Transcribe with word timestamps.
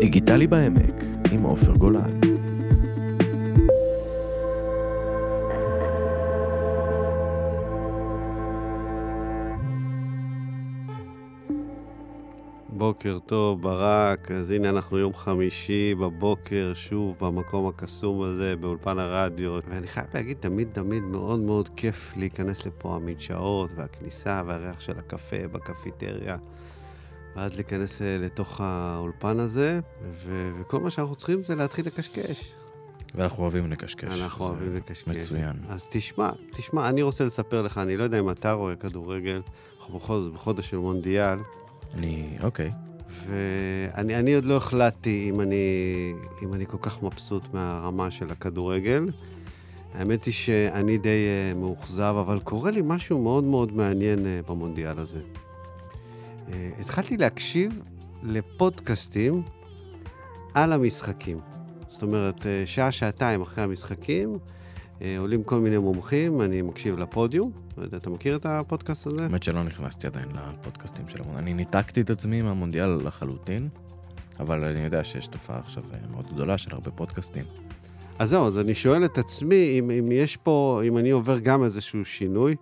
דיגיטלי 0.00 0.46
בעמק 0.46 1.04
עם 1.32 1.42
עופר 1.42 1.72
גולן. 1.72 2.20
בוקר 12.68 13.18
טוב, 13.26 13.62
ברק. 13.62 14.30
אז 14.30 14.50
הנה 14.50 14.70
אנחנו 14.70 14.98
יום 14.98 15.14
חמישי 15.14 15.94
בבוקר, 15.94 16.72
שוב 16.74 17.16
במקום 17.20 17.68
הקסום 17.68 18.22
הזה, 18.22 18.56
באולפן 18.56 18.98
הרדיו. 18.98 19.58
ואני 19.68 19.86
חייב 19.86 20.06
להגיד, 20.14 20.36
תמיד 20.40 20.68
תמיד 20.72 21.02
מאוד 21.02 21.38
מאוד 21.38 21.68
כיף 21.76 22.16
להיכנס 22.16 22.66
לפה, 22.66 22.96
המדשאות 22.96 23.70
והכניסה 23.76 24.42
והריח 24.46 24.80
של 24.80 24.98
הקפה 24.98 25.48
בקפיטריה. 25.52 26.36
ואז 27.36 27.54
להיכנס 27.54 28.02
אה, 28.02 28.18
לתוך 28.20 28.60
האולפן 28.60 29.38
הזה, 29.38 29.80
ו- 30.24 30.50
וכל 30.60 30.80
מה 30.80 30.90
שאנחנו 30.90 31.14
צריכים 31.14 31.44
זה 31.44 31.54
להתחיל 31.54 31.86
לקשקש. 31.86 32.54
ואנחנו 33.14 33.42
אוהבים 33.42 33.70
לקשקש. 33.70 34.20
אנחנו 34.20 34.44
אוהבים 34.44 34.76
לקשקש. 34.76 35.08
מצוין. 35.08 35.56
אז 35.68 35.86
תשמע, 35.90 36.30
תשמע, 36.52 36.88
אני 36.88 37.02
רוצה 37.02 37.24
לספר 37.24 37.62
לך, 37.62 37.78
אני 37.78 37.96
לא 37.96 38.04
יודע 38.04 38.20
אם 38.20 38.30
אתה 38.30 38.52
רואה 38.52 38.76
כדורגל, 38.76 39.42
אנחנו 39.78 39.98
בכל 39.98 40.20
זאת 40.20 40.32
בחודש 40.32 40.70
של 40.70 40.76
מונדיאל, 40.76 41.38
אני, 41.94 42.36
אוקיי. 42.42 42.70
ואני 43.26 44.16
אני 44.16 44.34
עוד 44.34 44.44
לא 44.44 44.56
החלטתי 44.56 45.30
אם 45.30 45.40
אני, 45.40 45.56
אם 46.42 46.54
אני 46.54 46.66
כל 46.66 46.76
כך 46.80 47.02
מבסוט 47.02 47.54
מהרמה 47.54 48.10
של 48.10 48.30
הכדורגל. 48.30 49.06
האמת 49.94 50.24
היא 50.24 50.34
שאני 50.34 50.98
די 50.98 51.08
uh, 51.08 51.58
מאוכזב, 51.58 52.14
אבל 52.20 52.40
קורה 52.40 52.70
לי 52.70 52.80
משהו 52.84 53.22
מאוד 53.22 53.44
מאוד 53.44 53.72
מעניין 53.72 54.18
uh, 54.18 54.50
במונדיאל 54.50 54.98
הזה. 54.98 55.20
Uh, 56.48 56.80
התחלתי 56.80 57.16
להקשיב 57.16 57.82
לפודקאסטים 58.22 59.42
על 60.54 60.72
המשחקים. 60.72 61.40
זאת 61.88 62.02
אומרת, 62.02 62.40
uh, 62.40 62.44
שעה-שעתיים 62.66 63.42
אחרי 63.42 63.64
המשחקים, 63.64 64.38
uh, 64.98 65.02
עולים 65.18 65.42
כל 65.42 65.60
מיני 65.60 65.78
מומחים, 65.78 66.40
אני 66.40 66.62
מקשיב 66.62 66.98
לפודיום. 66.98 67.52
לא 67.78 67.82
יודע, 67.82 67.96
אתה 67.96 68.10
מכיר 68.10 68.36
את 68.36 68.46
הפודקאסט 68.46 69.06
הזה? 69.06 69.22
האמת 69.22 69.42
שלא 69.42 69.64
נכנסתי 69.64 70.06
עדיין 70.06 70.28
לפודקאסטים 70.34 71.08
של 71.08 71.18
המונדיאל. 71.18 71.38
אני 71.42 71.54
ניתקתי 71.54 72.00
את 72.00 72.10
עצמי 72.10 72.42
מהמונדיאל 72.42 72.90
לחלוטין, 73.06 73.68
אבל 74.40 74.64
אני 74.64 74.84
יודע 74.84 75.04
שיש 75.04 75.26
תופעה 75.26 75.58
עכשיו 75.58 75.82
אה, 75.92 75.98
מאוד 76.10 76.26
גדולה 76.32 76.58
של 76.58 76.70
הרבה 76.72 76.90
פודקאסטים. 76.90 77.44
אז 78.18 78.28
זהו, 78.28 78.46
אז 78.46 78.58
אני 78.58 78.74
שואל 78.74 79.04
את 79.04 79.18
עצמי 79.18 79.78
אם, 79.78 79.90
אם 79.90 80.12
יש 80.12 80.36
פה, 80.36 80.80
אם 80.84 80.98
אני 80.98 81.10
עובר 81.10 81.38
גם 81.38 81.64
איזשהו 81.64 82.04
שינוי, 82.04 82.56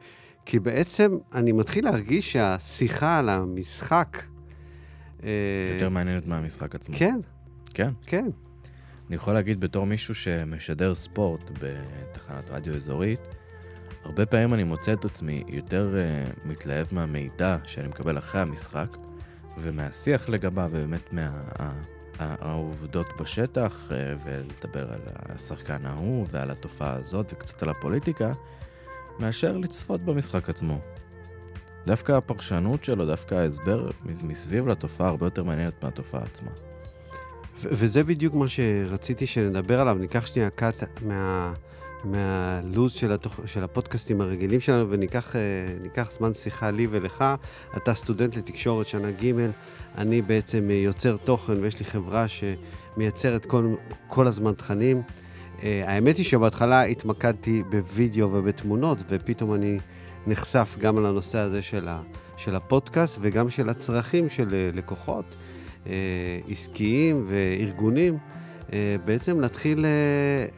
כי 0.47 0.59
בעצם 0.59 1.11
אני 1.35 1.53
מתחיל 1.53 1.85
להרגיש 1.85 2.33
שהשיחה 2.33 3.19
על 3.19 3.29
המשחק... 3.29 4.23
אה, 5.25 5.29
יותר 5.75 5.89
מעניינת 5.89 6.27
מהמשחק 6.27 6.75
עצמו. 6.75 6.97
כן, 6.99 7.21
כן. 7.75 7.91
כן. 8.07 8.27
אני 9.09 9.17
יכול 9.17 9.35
להגיד 9.35 9.61
בתור 9.61 9.87
מישהו 9.87 10.15
שמשדר 10.15 10.95
ספורט 10.95 11.51
בתחנת 11.61 12.51
רדיו 12.51 12.75
אזורית, 12.75 13.21
הרבה 14.05 14.27
פעמים 14.27 14.55
אני 14.55 14.65
מוצא 14.65 14.93
את 14.93 15.05
עצמי 15.05 15.45
יותר 15.49 15.95
uh, 15.95 16.49
מתלהב 16.49 16.87
מהמידע 16.93 17.57
שאני 17.65 17.89
מקבל 17.89 18.19
אחרי 18.19 18.41
המשחק, 18.41 18.97
ומהשיח 19.59 20.29
לגביו, 20.29 20.71
ובאמת 20.73 21.13
מהעובדות 22.19 23.07
מה, 23.07 23.17
בשטח, 23.23 23.89
uh, 23.89 23.93
ולדבר 24.25 24.93
על 24.93 25.01
השחקן 25.35 25.87
ההוא 25.87 26.27
ועל 26.31 26.51
התופעה 26.51 26.93
הזאת, 26.93 27.33
וקצת 27.33 27.63
על 27.63 27.69
הפוליטיקה, 27.69 28.33
מאשר 29.20 29.56
לצפות 29.56 30.00
במשחק 30.00 30.48
עצמו. 30.48 30.78
דווקא 31.86 32.12
הפרשנות 32.12 32.84
שלו, 32.84 33.06
דווקא 33.06 33.34
ההסבר 33.34 33.91
מסביב 34.05 34.69
לתופעה 34.69 35.09
הרבה 35.09 35.27
יותר 35.27 35.45
מעניינת 35.45 35.84
מהתופעה 35.84 36.22
עצמה. 36.22 36.50
ו- 37.59 37.69
וזה 37.72 38.05
בדיוק 38.05 38.34
מה 38.34 38.48
שרציתי 38.48 39.27
שנדבר 39.27 39.81
עליו. 39.81 39.94
ניקח 39.94 40.27
שנייה 40.27 40.50
קאט 40.50 41.03
מה... 41.03 41.53
מהלו"ז 42.05 42.92
של, 42.92 43.12
התוכ... 43.12 43.41
של 43.47 43.64
הפודקאסטים 43.64 44.20
הרגילים 44.20 44.61
שלנו, 44.61 44.91
וניקח 44.91 45.37
אה, 45.37 46.05
זמן 46.10 46.34
שיחה 46.34 46.71
לי 46.71 46.87
ולך. 46.91 47.25
אתה 47.76 47.94
סטודנט 47.94 48.37
לתקשורת 48.37 48.87
שנה 48.87 49.10
ג', 49.10 49.32
אני 49.99 50.22
בעצם 50.22 50.71
יוצר 50.71 51.16
תוכן 51.16 51.53
ויש 51.62 51.78
לי 51.78 51.84
חברה 51.84 52.26
שמייצרת 52.28 53.47
כל, 53.47 53.75
כל 54.09 54.26
הזמן 54.26 54.53
תכנים. 54.53 55.03
אה, 55.62 55.83
האמת 55.87 56.17
היא 56.17 56.25
שבהתחלה 56.25 56.83
התמקדתי 56.83 57.62
בווידאו 57.71 58.33
ובתמונות, 58.33 58.99
ופתאום 59.09 59.55
אני 59.55 59.78
נחשף 60.27 60.77
גם 60.81 60.99
על 60.99 61.06
הנושא 61.06 61.39
הזה 61.39 61.62
של, 61.62 61.89
ה... 61.89 62.00
של 62.37 62.56
הפודקאסט 62.56 63.19
וגם 63.21 63.50
של 63.50 63.69
הצרכים 63.69 64.28
של 64.28 64.55
אה, 64.55 64.71
לקוחות 64.75 65.37
עסקיים 66.49 67.25
וארגונים. 67.28 68.19
אה, 68.72 68.97
בעצם 69.05 69.41
להתחיל 69.41 69.84
אה, 69.84 69.91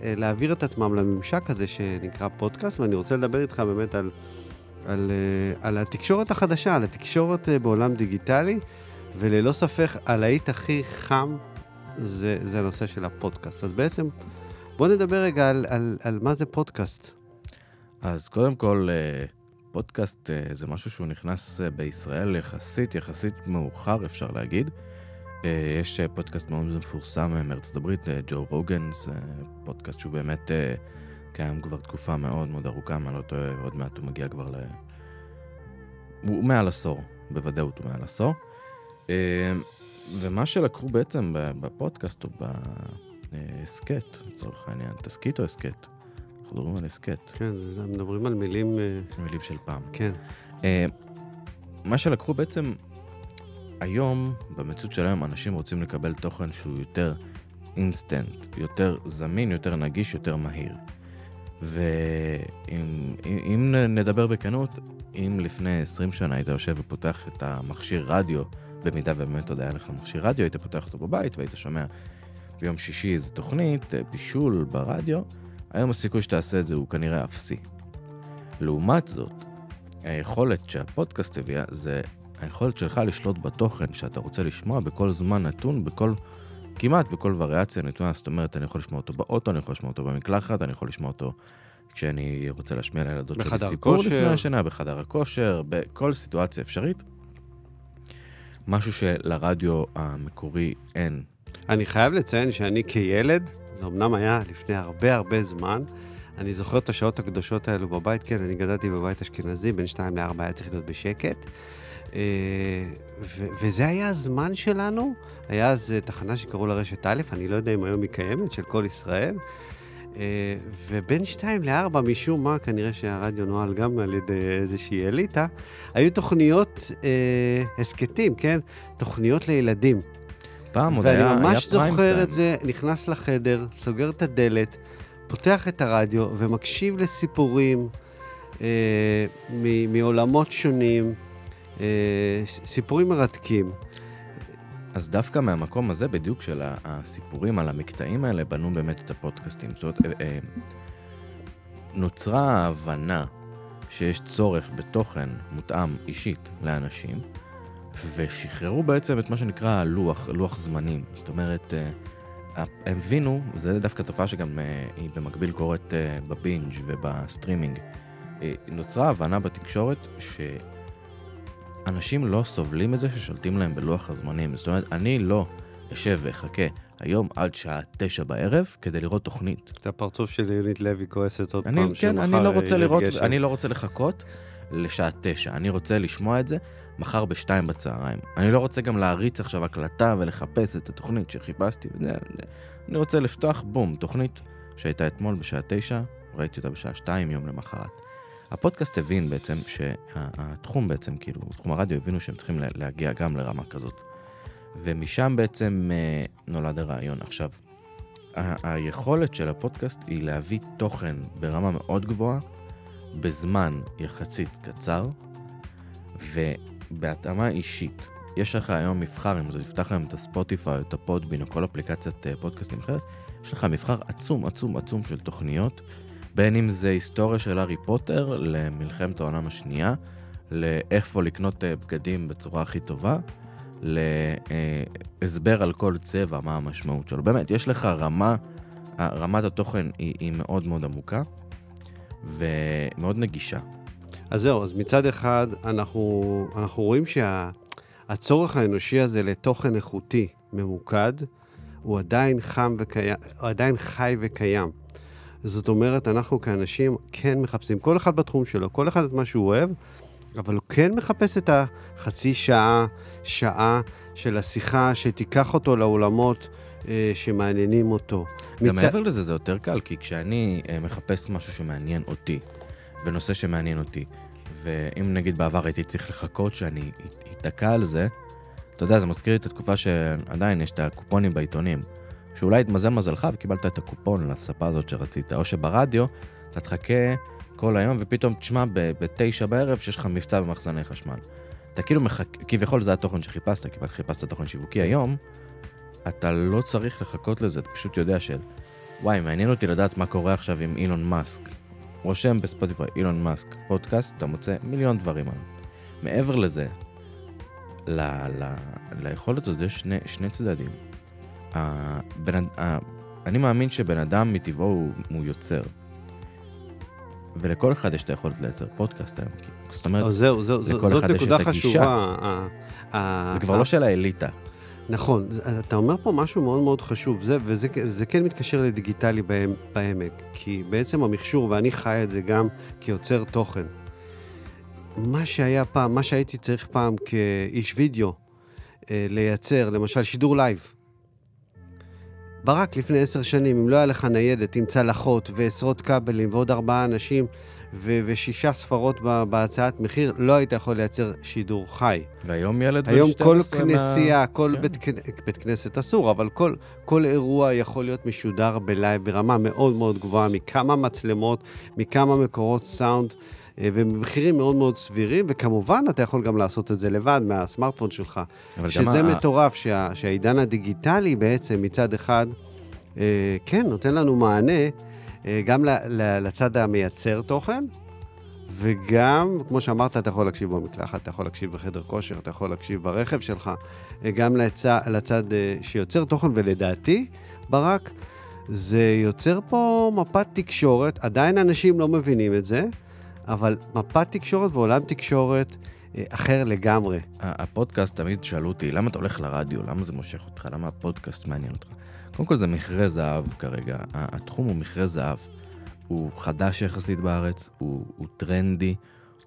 אה, 0.02 0.14
להעביר 0.16 0.52
את 0.52 0.62
עצמם 0.62 0.94
לממשק 0.94 1.50
הזה 1.50 1.66
שנקרא 1.66 2.28
פודקאסט, 2.36 2.80
ואני 2.80 2.94
רוצה 2.94 3.16
לדבר 3.16 3.42
איתך 3.42 3.60
באמת 3.60 3.94
על, 3.94 4.10
על, 4.86 5.10
על 5.62 5.78
התקשורת 5.78 6.30
החדשה, 6.30 6.76
על 6.76 6.84
התקשורת 6.84 7.48
בעולם 7.62 7.94
דיגיטלי, 7.94 8.58
וללא 9.18 9.52
ספק, 9.52 9.88
הלהיט 10.06 10.48
הכי 10.48 10.82
חם 10.84 11.36
זה, 11.98 12.38
זה 12.42 12.58
הנושא 12.58 12.86
של 12.86 13.04
הפודקאסט. 13.04 13.64
אז 13.64 13.72
בעצם, 13.72 14.08
בוא 14.78 14.88
נדבר 14.88 15.16
רגע 15.16 15.50
על, 15.50 15.66
על, 15.68 15.98
על 16.02 16.18
מה 16.22 16.34
זה 16.34 16.46
פודקאסט. 16.46 17.10
אז 18.02 18.28
קודם 18.28 18.54
כל, 18.54 18.88
פודקאסט 19.72 20.30
זה 20.52 20.66
משהו 20.66 20.90
שהוא 20.90 21.06
נכנס 21.06 21.60
בישראל 21.76 22.36
יחסית, 22.36 22.94
יחסית 22.94 23.34
מאוחר, 23.46 23.98
אפשר 24.06 24.30
להגיד. 24.34 24.70
אה, 25.44 25.76
יש 25.80 26.00
אה, 26.00 26.08
פודקאסט 26.08 26.50
מאוד 26.50 26.64
מפורסם 26.64 27.34
אה, 27.36 27.42
מארצות 27.42 27.76
הברית, 27.76 28.04
ג'ו 28.26 28.46
רוגן, 28.50 28.90
זה 28.92 29.12
פודקאסט 29.64 30.00
שהוא 30.00 30.12
באמת 30.12 30.50
קיים 31.32 31.60
כבר 31.60 31.76
תקופה 31.76 32.16
מאוד 32.16 32.48
מאוד 32.48 32.66
ארוכה, 32.66 32.96
אם 32.96 33.08
אני 33.08 33.16
לא 33.16 33.22
טועה, 33.22 33.50
עוד 33.62 33.76
מעט 33.76 33.98
הוא 33.98 34.06
מגיע 34.06 34.28
כבר 34.28 34.50
ל... 34.50 34.54
הוא 36.28 36.44
מעל 36.44 36.68
עשור, 36.68 37.02
בוודאות 37.30 37.78
הוא 37.78 37.86
מעל 37.90 38.02
עשור. 38.02 38.34
ומה 40.18 40.46
שלקחו 40.46 40.88
בעצם 40.88 41.34
בפודקאסט 41.60 42.24
או 42.24 42.28
בהסכת, 43.32 44.18
לצורך 44.26 44.68
העניין, 44.68 44.92
תסכית 45.02 45.38
או 45.38 45.44
הסכת? 45.44 45.86
אנחנו 46.42 46.56
מדברים 46.56 46.76
על 46.76 46.84
הסכת. 46.84 47.30
כן, 47.30 47.52
זה, 47.52 47.82
מדברים 47.82 48.26
על 48.26 48.34
מילים... 48.34 48.78
מילים 49.18 49.40
של 49.40 49.56
פעם. 49.64 49.82
כן. 49.92 50.12
מה 51.84 51.98
שלקחו 51.98 52.34
בעצם 52.34 52.72
היום, 53.80 54.34
במציאות 54.56 54.92
של 54.92 55.06
היום, 55.06 55.24
אנשים 55.24 55.54
רוצים 55.54 55.82
לקבל 55.82 56.14
תוכן 56.14 56.52
שהוא 56.52 56.78
יותר 56.78 57.14
אינסטנט, 57.76 58.56
יותר 58.56 58.98
זמין, 59.04 59.52
יותר 59.52 59.76
נגיש, 59.76 60.14
יותר 60.14 60.36
מהיר. 60.36 60.72
ואם 61.62 63.74
נדבר 63.88 64.26
בכנות, 64.26 64.78
אם 65.14 65.40
לפני 65.40 65.80
20 65.80 66.12
שנה 66.12 66.34
היית 66.34 66.48
יושב 66.48 66.76
ופותח 66.78 67.28
את 67.28 67.42
המכשיר 67.42 68.04
רדיו, 68.08 68.42
במידה 68.84 69.12
ובאמת 69.16 69.50
עוד 69.50 69.60
היה 69.60 69.72
לך 69.72 69.90
מכשיר 70.00 70.26
רדיו, 70.26 70.44
היית 70.44 70.56
פותח 70.56 70.86
אותו 70.86 70.98
בבית 70.98 71.36
והיית 71.36 71.50
שומע 71.54 71.84
ביום 72.60 72.78
שישי 72.78 73.12
איזה 73.12 73.30
תוכנית, 73.30 73.94
בישול 74.10 74.66
ברדיו, 74.70 75.20
היום 75.70 75.90
הסיכוי 75.90 76.22
שתעשה 76.22 76.60
את 76.60 76.66
זה 76.66 76.74
הוא 76.74 76.88
כנראה 76.88 77.24
אפסי. 77.24 77.56
לעומת 78.60 79.08
זאת, 79.08 79.44
היכולת 80.02 80.70
שהפודקאסט 80.70 81.38
הביאה 81.38 81.64
זה 81.70 82.00
היכולת 82.40 82.76
שלך 82.76 83.00
לשלוט 83.06 83.38
בתוכן 83.38 83.92
שאתה 83.92 84.20
רוצה 84.20 84.42
לשמוע 84.42 84.80
בכל 84.80 85.10
זמן 85.10 85.42
נתון, 85.42 85.84
בכל, 85.84 86.12
כמעט 86.74 87.10
בכל 87.12 87.34
וריאציה 87.38 87.82
נתונה, 87.82 88.12
זאת 88.12 88.26
אומרת, 88.26 88.56
אני 88.56 88.64
יכול 88.64 88.78
לשמוע 88.78 89.00
אותו 89.00 89.12
באוטו, 89.12 89.50
אני 89.50 89.58
יכול 89.58 89.72
לשמוע 89.72 89.90
אותו 89.90 90.04
במקלחת, 90.04 90.62
אני 90.62 90.72
יכול 90.72 90.88
לשמוע 90.88 91.08
אותו 91.08 91.32
כשאני 91.94 92.50
רוצה 92.50 92.74
להשמיע 92.74 93.04
לילדות 93.04 93.36
שלי 93.40 93.58
סיפור 93.58 93.96
כושר. 93.96 94.08
לפני 94.08 94.26
השינה, 94.26 94.62
בחדר 94.62 94.98
הכושר, 94.98 95.62
בכל 95.68 96.14
סיטואציה 96.14 96.62
אפשרית. 96.62 97.02
משהו 98.68 98.92
שלרדיו 98.92 99.84
המקורי 99.94 100.74
אין. 100.94 101.22
אני 101.68 101.86
חייב 101.86 102.12
לציין 102.12 102.52
שאני 102.52 102.84
כילד, 102.84 103.50
זה 103.80 103.86
אמנם 103.86 104.14
היה 104.14 104.42
לפני 104.50 104.74
הרבה 104.74 105.14
הרבה 105.14 105.42
זמן, 105.42 105.82
אני 106.38 106.52
זוכר 106.52 106.78
את 106.78 106.88
השעות 106.88 107.18
הקדושות 107.18 107.68
האלו 107.68 107.88
בבית, 107.88 108.22
כן, 108.22 108.42
אני 108.42 108.54
גדלתי 108.54 108.90
בבית 108.90 109.22
אשכנזי, 109.22 109.72
בין 109.72 109.86
2 109.86 110.16
ל-4 110.16 110.32
היה 110.38 110.52
צריך 110.52 110.72
להיות 110.72 110.86
בשקט. 110.86 111.46
אה, 112.14 112.20
וזה 113.62 113.86
היה 113.86 114.08
הזמן 114.08 114.54
שלנו, 114.54 115.14
היה 115.48 115.70
אז 115.70 115.92
אה, 115.92 116.00
תחנה 116.00 116.36
שקראו 116.36 116.66
לה 116.66 116.74
רשת 116.74 117.06
א', 117.06 117.22
אני 117.32 117.48
לא 117.48 117.56
יודע 117.56 117.74
אם 117.74 117.84
היום 117.84 118.02
היא 118.02 118.10
קיימת, 118.10 118.52
של 118.52 118.62
כל 118.62 118.82
ישראל. 118.86 119.36
אה, 120.16 120.56
ובין 120.88 121.24
שתיים 121.24 121.62
לארבע, 121.62 122.00
משום 122.00 122.44
מה, 122.44 122.58
כנראה 122.58 122.92
שהרדיו 122.92 123.46
נוהל 123.46 123.74
גם 123.74 123.98
על 123.98 124.14
ידי 124.14 124.58
איזושהי 124.60 125.08
אליטה, 125.08 125.46
היו 125.94 126.10
תוכניות 126.10 126.90
הסכתים, 127.78 128.34
כן? 128.34 128.60
תוכניות 128.96 129.48
לילדים. 129.48 130.00
פעם 130.78 130.94
עוד 130.94 131.06
היה 131.06 131.18
פריים 131.18 131.44
ואני 131.44 131.54
ממש 131.54 131.68
זוכר 131.68 132.22
את 132.22 132.30
זה, 132.30 132.56
נכנס 132.64 133.08
לחדר, 133.08 133.66
סוגר 133.72 134.10
את 134.10 134.22
הדלת, 134.22 134.76
פותח 135.26 135.68
את 135.68 135.80
הרדיו 135.80 136.28
ומקשיב 136.36 136.98
לסיפורים 136.98 137.88
אה, 138.60 139.26
מעולמות 139.88 140.52
שונים. 140.52 141.14
אה, 141.80 141.86
סיפורים 142.46 143.08
מרתקים. 143.08 143.72
אז 144.94 145.08
דווקא 145.08 145.38
מהמקום 145.38 145.90
הזה, 145.90 146.08
בדיוק 146.08 146.42
של 146.42 146.62
הסיפורים 146.84 147.58
על 147.58 147.68
המקטעים 147.68 148.24
האלה, 148.24 148.44
בנו 148.44 148.70
באמת 148.70 149.00
את 149.00 149.10
הפודקאסטים. 149.10 149.70
זאת 149.74 149.82
אומרת, 149.82 150.06
אה, 150.06 150.12
אה, 150.20 150.38
נוצרה 151.94 152.50
ההבנה 152.50 153.24
שיש 153.90 154.20
צורך 154.20 154.70
בתוכן 154.74 155.28
מותאם 155.52 155.96
אישית 156.08 156.48
לאנשים, 156.62 157.20
ושחררו 158.16 158.82
בעצם 158.82 159.18
את 159.18 159.30
מה 159.30 159.36
שנקרא 159.36 159.84
לוח, 159.84 160.28
לוח 160.28 160.56
זמנים. 160.56 161.04
זאת 161.14 161.28
אומרת, 161.28 161.74
אה, 161.74 162.64
הם 162.86 162.98
הבינו, 162.98 163.40
זו 163.56 163.78
דווקא 163.78 164.02
תופעה 164.02 164.26
שגם 164.26 164.58
היא 164.96 165.10
במקביל 165.16 165.52
קורית 165.52 165.92
בבינג' 166.28 166.72
ובסטרימינג. 166.86 167.78
נוצרה 168.68 169.08
הבנה 169.08 169.40
בתקשורת 169.40 169.98
ש... 170.18 170.40
אנשים 171.88 172.26
לא 172.26 172.42
סובלים 172.42 172.94
את 172.94 173.00
זה 173.00 173.08
ששולטים 173.08 173.58
להם 173.58 173.74
בלוח 173.74 174.10
הזמנים. 174.10 174.56
זאת 174.56 174.66
אומרת, 174.66 174.92
אני 174.92 175.18
לא 175.18 175.46
אשב 175.92 176.20
ואחכה 176.22 176.62
היום 177.00 177.28
עד 177.36 177.54
שעה 177.54 177.80
תשע 177.96 178.24
בערב 178.24 178.76
כדי 178.82 179.00
לראות 179.00 179.24
תוכנית. 179.24 179.72
זה 179.82 179.88
הפרצוף 179.88 180.30
של 180.30 180.52
יונית 180.52 180.80
לוי 180.80 181.06
כועסת 181.08 181.54
עוד 181.54 181.66
אני, 181.66 181.76
פעם, 181.76 181.94
כן, 181.94 182.18
אני 182.18 182.44
לא 182.44 182.48
רוצה 182.48 182.78
לראות, 182.78 183.02
גשם. 183.02 183.24
אני 183.24 183.38
לא 183.38 183.46
רוצה 183.46 183.68
לחכות 183.68 184.24
לשעה 184.72 185.10
תשע. 185.20 185.56
אני 185.56 185.68
רוצה 185.68 185.98
לשמוע 185.98 186.40
את 186.40 186.48
זה 186.48 186.56
מחר 186.98 187.24
בשתיים 187.24 187.66
בצהריים. 187.66 188.18
אני 188.36 188.52
לא 188.52 188.58
רוצה 188.58 188.80
גם 188.80 188.98
להריץ 188.98 189.40
עכשיו 189.40 189.64
הקלטה 189.64 190.14
ולחפש 190.18 190.76
את 190.76 190.88
התוכנית 190.88 191.30
שחיפשתי. 191.30 191.88
וזה, 191.94 192.12
אני 192.88 192.98
רוצה 192.98 193.20
לפתוח, 193.20 193.64
בום, 193.66 193.96
תוכנית 193.96 194.40
שהייתה 194.76 195.06
אתמול 195.06 195.34
בשעה 195.34 195.60
תשע, 195.68 196.00
ראיתי 196.34 196.60
אותה 196.60 196.70
בשעה 196.70 196.94
שתיים 196.94 197.30
יום 197.30 197.46
למחרת. 197.46 197.90
הפודקאסט 198.50 198.98
הבין 198.98 199.30
בעצם 199.30 199.54
שהתחום 199.66 200.88
בעצם, 200.88 201.16
כאילו, 201.16 201.40
תחום 201.56 201.72
הרדיו 201.72 201.96
הבינו 201.96 202.20
שהם 202.20 202.34
צריכים 202.34 202.60
להגיע 202.74 203.12
גם 203.12 203.36
לרמה 203.36 203.64
כזאת. 203.64 204.00
ומשם 204.82 205.34
בעצם 205.36 205.90
אה, 205.92 206.24
נולד 206.46 206.78
הרעיון. 206.78 207.18
עכשיו, 207.20 207.50
היכולת 208.62 209.34
של 209.34 209.48
הפודקאסט 209.48 210.00
היא 210.06 210.22
להביא 210.22 210.58
תוכן 210.76 211.16
ברמה 211.40 211.70
מאוד 211.70 212.06
גבוהה, 212.06 212.38
בזמן 213.20 213.80
יחסית 213.98 214.48
קצר, 214.62 215.08
ובהתאמה 216.90 217.48
אישית. 217.48 218.08
יש 218.36 218.54
לך 218.54 218.70
היום 218.70 219.00
מבחר, 219.00 219.40
אם 219.40 219.46
אתה 219.50 219.58
תפתח 219.58 219.92
היום 219.92 220.04
את 220.04 220.12
הספוטיפיי 220.12 220.80
את 220.80 220.94
הפודבין 220.94 221.42
או 221.42 221.46
כל 221.46 221.64
אפליקציית 221.64 222.26
אה, 222.26 222.36
פודקאסטים 222.40 222.78
אחרת, 222.78 223.00
יש 223.44 223.52
לך 223.52 223.64
מבחר 223.64 223.96
עצום 224.08 224.46
עצום 224.46 224.76
עצום 224.76 225.04
של 225.04 225.18
תוכניות 225.18 225.80
בין 226.34 226.56
אם 226.56 226.70
זה 226.70 226.88
היסטוריה 226.90 227.38
של 227.38 227.58
הארי 227.58 227.76
פוטר 227.84 228.36
למלחמת 228.36 229.20
העולם 229.20 229.46
השנייה, 229.46 229.94
לאיפה 230.50 231.22
לקנות 231.22 231.64
אה, 231.64 231.76
בגדים 231.76 232.28
בצורה 232.28 232.62
הכי 232.62 232.80
טובה, 232.80 233.18
להסבר 235.22 235.62
על 235.62 235.72
כל 235.72 235.94
צבע, 236.04 236.40
מה 236.40 236.56
המשמעות 236.56 237.08
שלו. 237.08 237.22
באמת, 237.22 237.50
יש 237.50 237.68
לך 237.68 237.84
רמה, 237.84 238.36
רמת 239.00 239.44
התוכן 239.44 239.86
היא, 239.98 240.14
היא 240.20 240.32
מאוד 240.32 240.68
מאוד 240.68 240.84
עמוקה 240.84 241.22
ומאוד 242.24 243.18
נגישה. 243.18 243.58
אז 244.30 244.42
זהו, 244.42 244.62
אז 244.62 244.74
מצד 244.74 245.06
אחד 245.06 245.46
אנחנו, 245.64 246.48
אנחנו 246.56 246.82
רואים 246.82 247.04
שהצורך 247.06 248.52
שה, 248.52 248.60
האנושי 248.60 249.00
הזה 249.00 249.22
לתוכן 249.22 249.76
איכותי 249.76 250.28
ממוקד, 250.52 251.12
הוא 251.82 251.98
עדיין 251.98 252.40
חם 252.40 252.76
וקיים, 252.78 253.14
הוא 253.40 253.48
עדיין 253.48 253.76
חי 253.76 254.16
וקיים. 254.20 254.70
זאת 255.44 255.68
אומרת, 255.68 256.08
אנחנו 256.08 256.40
כאנשים 256.40 256.96
כן 257.12 257.40
מחפשים, 257.40 257.78
כל 257.78 257.96
אחד 257.96 258.16
בתחום 258.16 258.44
שלו, 258.44 258.72
כל 258.72 258.88
אחד 258.88 259.04
את 259.04 259.12
מה 259.12 259.24
שהוא 259.24 259.46
אוהב, 259.46 259.70
אבל 260.38 260.54
הוא 260.54 260.62
כן 260.68 260.94
מחפש 260.94 261.38
את 261.38 261.50
החצי 261.52 262.34
שעה, 262.34 262.86
שעה 263.24 263.80
של 264.14 264.36
השיחה 264.36 264.94
שתיקח 264.94 265.54
אותו 265.54 265.76
לאולמות 265.76 266.48
אה, 266.88 267.10
שמעניינים 267.14 267.92
אותו. 267.92 268.24
גם 268.62 268.66
מצ... 268.66 268.84
מעבר 268.84 269.00
לזה 269.00 269.22
זה 269.22 269.32
יותר 269.32 269.58
קל, 269.58 269.80
כי 269.80 269.96
כשאני 269.96 270.62
אה, 270.68 270.80
מחפש 270.80 271.30
משהו 271.30 271.52
שמעניין 271.52 272.02
אותי, 272.06 272.38
ונושא 273.04 273.34
שמעניין 273.34 273.78
אותי, 273.78 274.04
ואם 274.62 275.14
נגיד 275.14 275.38
בעבר 275.38 275.64
הייתי 275.64 275.84
צריך 275.84 276.10
לחכות 276.10 276.54
שאני 276.54 276.90
אתקע 277.32 277.70
על 277.70 277.84
זה, 277.84 278.08
אתה 278.76 278.84
יודע, 278.84 278.98
זה 278.98 279.06
מזכיר 279.06 279.32
לי 279.32 279.36
את 279.36 279.46
התקופה 279.46 279.76
שעדיין 279.76 280.60
יש 280.60 280.70
את 280.70 280.78
הקופונים 280.78 281.34
בעיתונים. 281.34 281.80
שאולי 282.34 282.60
התמזל 282.60 282.88
מזלך 282.88 283.28
וקיבלת 283.32 283.66
את 283.66 283.78
הקופון 283.78 284.28
לספה 284.28 284.66
הזאת 284.66 284.88
שרצית, 284.88 285.32
או 285.32 285.44
שברדיו 285.44 286.06
אתה 286.50 286.60
תחכה 286.60 287.14
כל 287.56 287.76
היום 287.76 287.96
ופתאום 288.00 288.34
תשמע 288.34 288.64
בתשע 288.72 289.46
בערב 289.46 289.78
שיש 289.78 289.96
לך 289.96 290.06
מבצע 290.06 290.40
במחסני 290.40 290.84
חשמל. 290.84 291.16
אתה 291.74 291.82
כאילו 291.82 292.00
מחכה, 292.00 292.38
כביכול 292.48 292.82
זה 292.82 292.92
התוכן 292.92 293.22
שחיפשת, 293.22 293.66
כי 293.66 293.88
חיפשת 293.88 294.24
תוכן 294.24 294.46
שיווקי 294.46 294.80
היום, 294.80 295.16
אתה 296.08 296.32
לא 296.32 296.62
צריך 296.62 297.02
לחכות 297.02 297.40
לזה, 297.40 297.60
אתה 297.60 297.68
פשוט 297.68 297.96
יודע 297.96 298.20
של, 298.20 298.38
וואי, 299.02 299.20
מעניין 299.20 299.50
אותי 299.50 299.66
לדעת 299.66 299.98
מה 299.98 300.06
קורה 300.06 300.34
עכשיו 300.34 300.58
עם 300.60 300.76
אילון 300.76 301.04
מאסק. 301.04 301.48
רושם 302.08 302.40
בספוטיפיי 302.40 302.86
אילון 302.96 303.22
מאסק 303.22 303.54
פודקאסט, 303.68 304.14
אתה 304.16 304.26
מוצא 304.26 304.56
מיליון 304.62 304.98
דברים 304.98 305.28
עליו. 305.28 305.42
מעבר 306.02 306.36
לזה, 306.36 306.66
ל, 307.86 308.00
ל, 308.28 308.54
ליכולת 309.00 309.46
הזאת 309.46 309.60
יש 309.60 309.80
שני, 309.80 309.98
שני 310.06 310.30
צדדים. 310.30 310.70
הבן, 311.54 312.44
ה, 312.58 312.78
אני 313.26 313.38
מאמין 313.38 313.68
שבן 313.68 313.98
אדם 313.98 314.32
מטבעו 314.32 314.66
הוא, 314.66 314.92
הוא 315.10 315.24
יוצר. 315.24 315.62
ולכל 317.36 317.72
אחד 317.72 317.94
יש 317.94 318.02
את 318.02 318.10
היכולת 318.10 318.40
לייצר 318.40 318.66
פודקאסט 318.76 319.18
היום. 319.18 319.32
זאת 319.70 319.86
אומרת, 319.86 320.02
או 320.02 320.10
זהו, 320.10 320.42
זהו, 320.42 320.62
לכל 320.62 320.90
זאת 320.90 321.04
אחד 321.04 321.12
נקודה 321.12 321.36
יש 321.36 321.42
את 321.42 321.46
חשובה. 321.46 322.48
זה 323.32 323.40
כבר 323.40 323.56
לא 323.56 323.64
של 323.64 323.82
האליטה. 323.82 324.28
נכון, 324.88 325.28
אתה 325.58 325.76
אומר 325.76 325.96
פה 326.02 326.12
משהו 326.12 326.42
מאוד 326.42 326.62
מאוד 326.62 326.80
חשוב, 326.80 327.22
זה, 327.22 327.38
וזה 327.44 327.68
זה 327.84 328.06
כן 328.06 328.22
מתקשר 328.24 328.62
לדיגיטלי 328.62 329.22
בעמק, 329.72 330.12
כי 330.34 330.62
בעצם 330.70 331.02
המכשור, 331.02 331.50
ואני 331.50 331.72
חי 331.72 332.00
את 332.02 332.10
זה 332.10 332.20
גם 332.20 332.48
כיוצר 332.80 333.24
תוכן, 333.24 333.66
מה 334.96 335.26
שהיה 335.26 335.64
פעם, 335.64 335.94
מה 335.94 336.02
שהייתי 336.02 336.38
צריך 336.38 336.66
פעם 336.66 336.94
כאיש 337.04 337.74
וידאו, 337.76 338.12
אה, 338.90 339.06
לייצר, 339.10 339.70
למשל 339.70 340.02
שידור 340.02 340.36
לייב, 340.36 340.72
ברק 342.44 342.76
לפני 342.76 342.98
עשר 342.98 343.22
שנים, 343.22 343.56
אם 343.56 343.68
לא 343.68 343.76
היה 343.76 343.86
לך 343.86 344.04
ניידת 344.04 344.56
עם 344.56 344.66
צלחות 344.66 345.30
ועשרות 345.34 345.80
כבלים 345.80 346.28
ועוד 346.32 346.50
ארבעה 346.50 346.84
אנשים 346.84 347.26
ו- 347.74 348.00
ושישה 348.06 348.52
ספרות 348.52 349.00
בהצעת 349.30 349.80
מחיר, 349.80 350.12
לא 350.18 350.32
היית 350.32 350.52
יכול 350.52 350.76
לייצר 350.76 351.12
שידור 351.22 351.78
חי. 351.78 352.02
והיום 352.24 352.62
ילד 352.62 352.88
בן 352.88 352.94
12... 352.94 352.96
היום 352.96 353.12
כל 353.18 353.58
כנסייה, 353.58 354.20
מה... 354.20 354.26
כל 354.26 354.54
כן. 354.54 354.60
בית, 354.60 354.78
בית 355.26 355.36
כנסת 355.36 355.78
אסור, 355.78 356.10
אבל 356.10 356.28
כל, 356.28 356.54
כל 356.84 357.04
אירוע 357.04 357.52
יכול 357.52 357.84
להיות 357.84 358.06
משודר 358.06 358.58
בלייב 358.58 359.04
ברמה 359.04 359.38
מאוד 359.38 359.74
מאוד 359.74 359.98
גבוהה, 359.98 360.28
מכמה 360.28 360.76
מצלמות, 360.76 361.42
מכמה 361.76 362.16
מקורות 362.16 362.64
סאונד. 362.64 363.14
ובמחירים 363.60 364.36
מאוד 364.36 364.56
מאוד 364.56 364.76
סבירים, 364.76 365.24
וכמובן, 365.28 365.84
אתה 365.90 366.02
יכול 366.02 366.22
גם 366.22 366.36
לעשות 366.36 366.72
את 366.72 366.78
זה 366.78 366.90
לבד 366.90 367.20
מהסמארטפון 367.24 367.90
שלך. 367.90 368.20
שזה 368.68 369.02
מטורף, 369.02 369.54
שה, 369.54 369.90
שהעידן 369.94 370.38
הדיגיטלי 370.38 371.16
בעצם 371.16 371.62
מצד 371.62 371.94
אחד, 371.94 372.26
אה, 372.98 373.36
כן, 373.46 373.66
נותן 373.66 373.94
לנו 373.94 374.16
מענה 374.16 374.68
אה, 375.26 375.42
גם 375.46 375.64
לצד 376.20 376.56
המייצר 376.56 377.20
תוכן, 377.22 377.64
וגם, 378.52 379.38
כמו 379.48 379.60
שאמרת, 379.60 379.96
אתה 379.96 380.10
יכול 380.10 380.26
להקשיב 380.26 380.50
במקלחת, 380.50 381.02
אתה 381.02 381.10
יכול 381.10 381.24
להקשיב 381.24 381.52
בחדר 381.52 381.82
כושר, 381.82 382.18
אתה 382.18 382.30
יכול 382.30 382.50
להקשיב 382.50 382.82
ברכב 382.82 383.20
שלך, 383.20 383.50
אה, 384.04 384.10
גם 384.10 384.36
לצד, 384.36 384.80
לצד 384.86 385.32
אה, 385.32 385.56
שיוצר 385.60 386.04
תוכן, 386.04 386.26
ולדעתי, 386.34 387.06
ברק, 387.50 387.90
זה 388.48 388.96
יוצר 389.02 389.40
פה 389.48 389.92
מפת 389.96 390.26
תקשורת, 390.32 390.98
עדיין 390.98 391.38
אנשים 391.38 391.80
לא 391.80 391.88
מבינים 391.88 392.34
את 392.34 392.46
זה, 392.46 392.64
אבל 393.28 393.56
מפת 393.74 394.12
תקשורת 394.12 394.50
ועולם 394.54 394.82
תקשורת 394.82 395.56
אה, 395.96 396.04
אחר 396.10 396.44
לגמרי. 396.44 396.98
הפודקאסט, 397.20 397.96
תמיד 397.96 398.24
שאלו 398.24 398.48
אותי, 398.48 398.72
למה 398.72 398.90
אתה 398.90 398.98
הולך 398.98 399.20
לרדיו? 399.20 399.60
למה 399.66 399.82
זה 399.82 399.92
מושך 399.92 400.20
אותך? 400.26 400.48
למה 400.52 400.68
הפודקאסט 400.68 401.26
מעניין 401.26 401.52
אותך? 401.52 401.68
קודם 402.16 402.26
כל 402.26 402.36
זה 402.36 402.46
מכרה 402.46 402.88
זהב 402.88 403.28
כרגע. 403.28 403.76
התחום 403.94 404.46
הוא 404.46 404.56
מכרה 404.56 404.86
זהב. 404.86 405.18
הוא 405.88 406.10
חדש 406.16 406.62
יחסית 406.62 407.00
בארץ, 407.00 407.50
הוא, 407.58 407.84
הוא 407.96 408.06
טרנדי, 408.16 408.74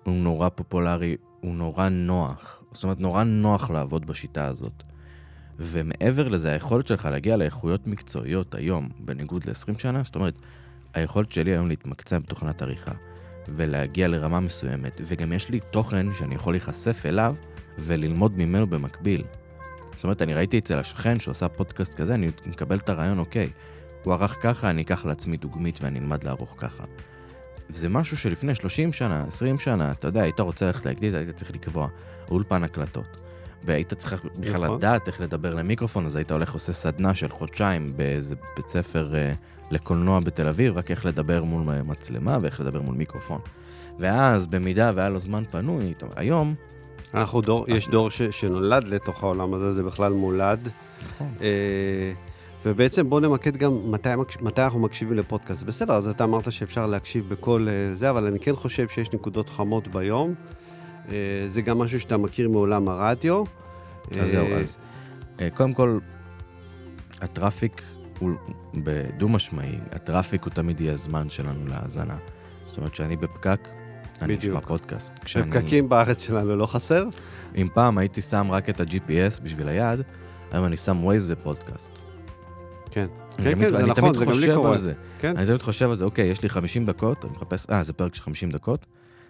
הוא 0.03 0.15
נורא 0.15 0.49
פופולרי, 0.49 1.15
הוא 1.41 1.55
נורא 1.55 1.89
נוח. 1.89 2.63
זאת 2.71 2.83
אומרת, 2.83 2.99
נורא 2.99 3.23
נוח 3.23 3.69
לעבוד 3.69 4.05
בשיטה 4.05 4.45
הזאת. 4.45 4.83
ומעבר 5.59 6.27
לזה, 6.27 6.51
היכולת 6.51 6.87
שלך 6.87 7.05
להגיע 7.05 7.37
לאיכויות 7.37 7.87
מקצועיות 7.87 8.55
היום, 8.55 8.89
בניגוד 8.99 9.45
ל-20 9.45 9.79
שנה, 9.79 10.03
זאת 10.03 10.15
אומרת, 10.15 10.39
היכולת 10.93 11.31
שלי 11.31 11.51
היום 11.51 11.67
להתמקצע 11.67 12.19
בתוכנת 12.19 12.61
עריכה. 12.61 12.91
ולהגיע 13.53 14.07
לרמה 14.07 14.39
מסוימת, 14.39 15.01
וגם 15.03 15.33
יש 15.33 15.49
לי 15.49 15.59
תוכן 15.59 16.13
שאני 16.13 16.35
יכול 16.35 16.53
להיחשף 16.53 17.05
אליו 17.05 17.35
וללמוד 17.79 18.37
ממנו 18.37 18.67
במקביל. 18.67 19.23
זאת 19.95 20.03
אומרת, 20.03 20.21
אני 20.21 20.33
ראיתי 20.33 20.57
אצל 20.57 20.79
השכן 20.79 21.19
שעושה 21.19 21.47
פודקאסט 21.47 21.93
כזה, 21.93 22.13
אני 22.13 22.31
מקבל 22.45 22.77
את 22.77 22.89
הרעיון, 22.89 23.19
אוקיי, 23.19 23.49
הוא 24.03 24.13
ערך 24.13 24.37
ככה, 24.41 24.69
אני 24.69 24.81
אקח 24.81 25.05
לעצמי 25.05 25.37
דוגמית 25.37 25.79
ואני 25.81 25.99
אלמד 25.99 26.23
לערוך 26.23 26.55
ככה. 26.57 26.83
זה 27.69 27.89
משהו 27.89 28.17
שלפני 28.17 28.55
30 28.55 28.93
שנה, 28.93 29.25
20 29.27 29.59
שנה, 29.59 29.91
אתה 29.91 30.07
יודע, 30.07 30.21
היית 30.21 30.39
רוצה 30.39 30.65
ללכת 30.65 30.85
להקליט, 30.85 31.13
היית 31.13 31.35
צריך 31.35 31.51
לקבוע 31.51 31.87
אולפן 32.29 32.63
הקלטות. 32.63 33.21
והיית 33.63 33.93
צריך 33.93 34.25
בכלל 34.39 34.63
נכון. 34.63 34.77
לדעת 34.77 35.07
איך 35.07 35.21
לדבר 35.21 35.49
למיקרופון, 35.49 36.05
אז 36.05 36.15
היית 36.15 36.31
הולך 36.31 36.53
עושה 36.53 36.73
סדנה 36.73 37.15
של 37.15 37.29
חודשיים 37.29 37.87
באיזה 37.95 38.35
בית 38.55 38.69
ספר 38.69 39.15
אה, 39.15 39.33
לקולנוע 39.71 40.19
בתל 40.19 40.47
אביב, 40.47 40.77
רק 40.77 40.91
איך 40.91 41.05
לדבר 41.05 41.43
מול 41.43 41.81
מצלמה 41.85 42.37
ואיך 42.41 42.59
לדבר 42.59 42.81
מול 42.81 42.95
מיקרופון. 42.95 43.39
ואז, 43.99 44.47
במידה 44.47 44.91
והיה 44.95 45.09
לו 45.09 45.19
זמן 45.19 45.43
פנוי, 45.51 45.93
היום... 46.15 46.55
אנחנו 47.13 47.41
דור, 47.41 47.65
יש 47.67 47.87
דור 47.87 48.09
ש, 48.09 48.21
שנולד 48.21 48.87
לתוך 48.87 49.23
העולם 49.23 49.53
הזה, 49.53 49.73
זה 49.73 49.83
בכלל 49.83 50.13
מולד. 50.13 50.69
נכון. 51.05 51.33
אה, 51.41 52.13
ובעצם 52.65 53.09
בואו 53.09 53.19
נמקד 53.19 53.57
גם 53.57 53.91
מתי, 53.91 54.09
מתי 54.41 54.61
אנחנו 54.63 54.79
מקשיבים 54.79 55.17
לפודקאסט. 55.17 55.63
בסדר, 55.63 55.93
אז 55.93 56.07
אתה 56.07 56.23
אמרת 56.23 56.51
שאפשר 56.51 56.87
להקשיב 56.87 57.29
בכל 57.29 57.67
אה, 57.69 57.95
זה, 57.95 58.09
אבל 58.09 58.25
אני 58.25 58.39
כן 58.39 58.55
חושב 58.55 58.87
שיש 58.87 59.13
נקודות 59.13 59.49
חמות 59.49 59.87
ביום. 59.87 60.33
אה, 61.09 61.15
זה 61.47 61.61
גם 61.61 61.79
משהו 61.79 61.99
שאתה 61.99 62.17
מכיר 62.17 62.49
מעולם 62.49 62.89
הרדיו. 62.89 63.43
אז 64.21 64.27
זהו, 64.31 64.45
אה, 64.47 64.57
אז 64.59 64.77
אה, 65.41 65.49
קודם 65.49 65.73
כל, 65.73 65.99
הטראפיק 67.21 67.81
הוא 68.19 68.31
בדו-משמעי, 68.73 69.75
הטראפיק 69.91 70.43
הוא 70.43 70.53
תמיד 70.53 70.81
יהיה 70.81 70.93
הזמן 70.93 71.29
שלנו 71.29 71.67
להאזנה. 71.67 72.17
זאת 72.65 72.77
אומרת, 72.77 72.91
כשאני 72.91 73.15
בפקק, 73.15 73.67
אני 74.21 74.35
בדיוק. 74.37 74.57
אשמע 74.57 74.67
פודקאסט. 74.67 75.11
כשאני- 75.25 75.51
בפקקים 75.51 75.89
בארץ 75.89 76.25
שלנו 76.27 76.55
לא 76.55 76.65
חסר? 76.65 77.05
אם 77.55 77.67
פעם 77.73 77.97
הייתי 77.97 78.21
שם 78.21 78.47
רק 78.51 78.69
את 78.69 78.79
ה-GPS 78.79 79.41
בשביל 79.43 79.67
היד, 79.67 79.99
היום 80.51 80.65
אני 80.65 80.77
שם 80.77 81.07
Waze 81.09 81.23
ופודקאסט. 81.27 81.91
כן. 82.91 83.07
אני 83.39 83.45
כן, 83.45 83.51
תמיד- 83.53 83.57
כן, 83.65 83.69
זה 83.69 83.79
אני 83.79 83.89
נכון, 83.89 84.01
תמיד 84.13 84.15
זה 84.19 84.25
גם 84.25 84.31
לי 84.31 84.37
חושב 84.37 84.55
קורה. 84.55 84.75
על 84.75 84.81
זה. 84.81 84.93
כן. 85.19 85.37
אני 85.37 85.45
תמיד 85.45 85.61
חושב 85.61 85.89
על 85.89 85.95
זה, 85.95 86.05
אוקיי, 86.05 86.25
יש 86.27 86.43
לי 86.43 86.49
50 86.49 86.85
דקות, 86.85 87.25
אני 87.25 87.33
מחפש, 87.33 87.65
אה, 87.71 87.83
זה 87.83 87.93
פרק 87.93 88.15
של 88.15 88.21
50 88.23 88.49
דקות. 88.51 88.85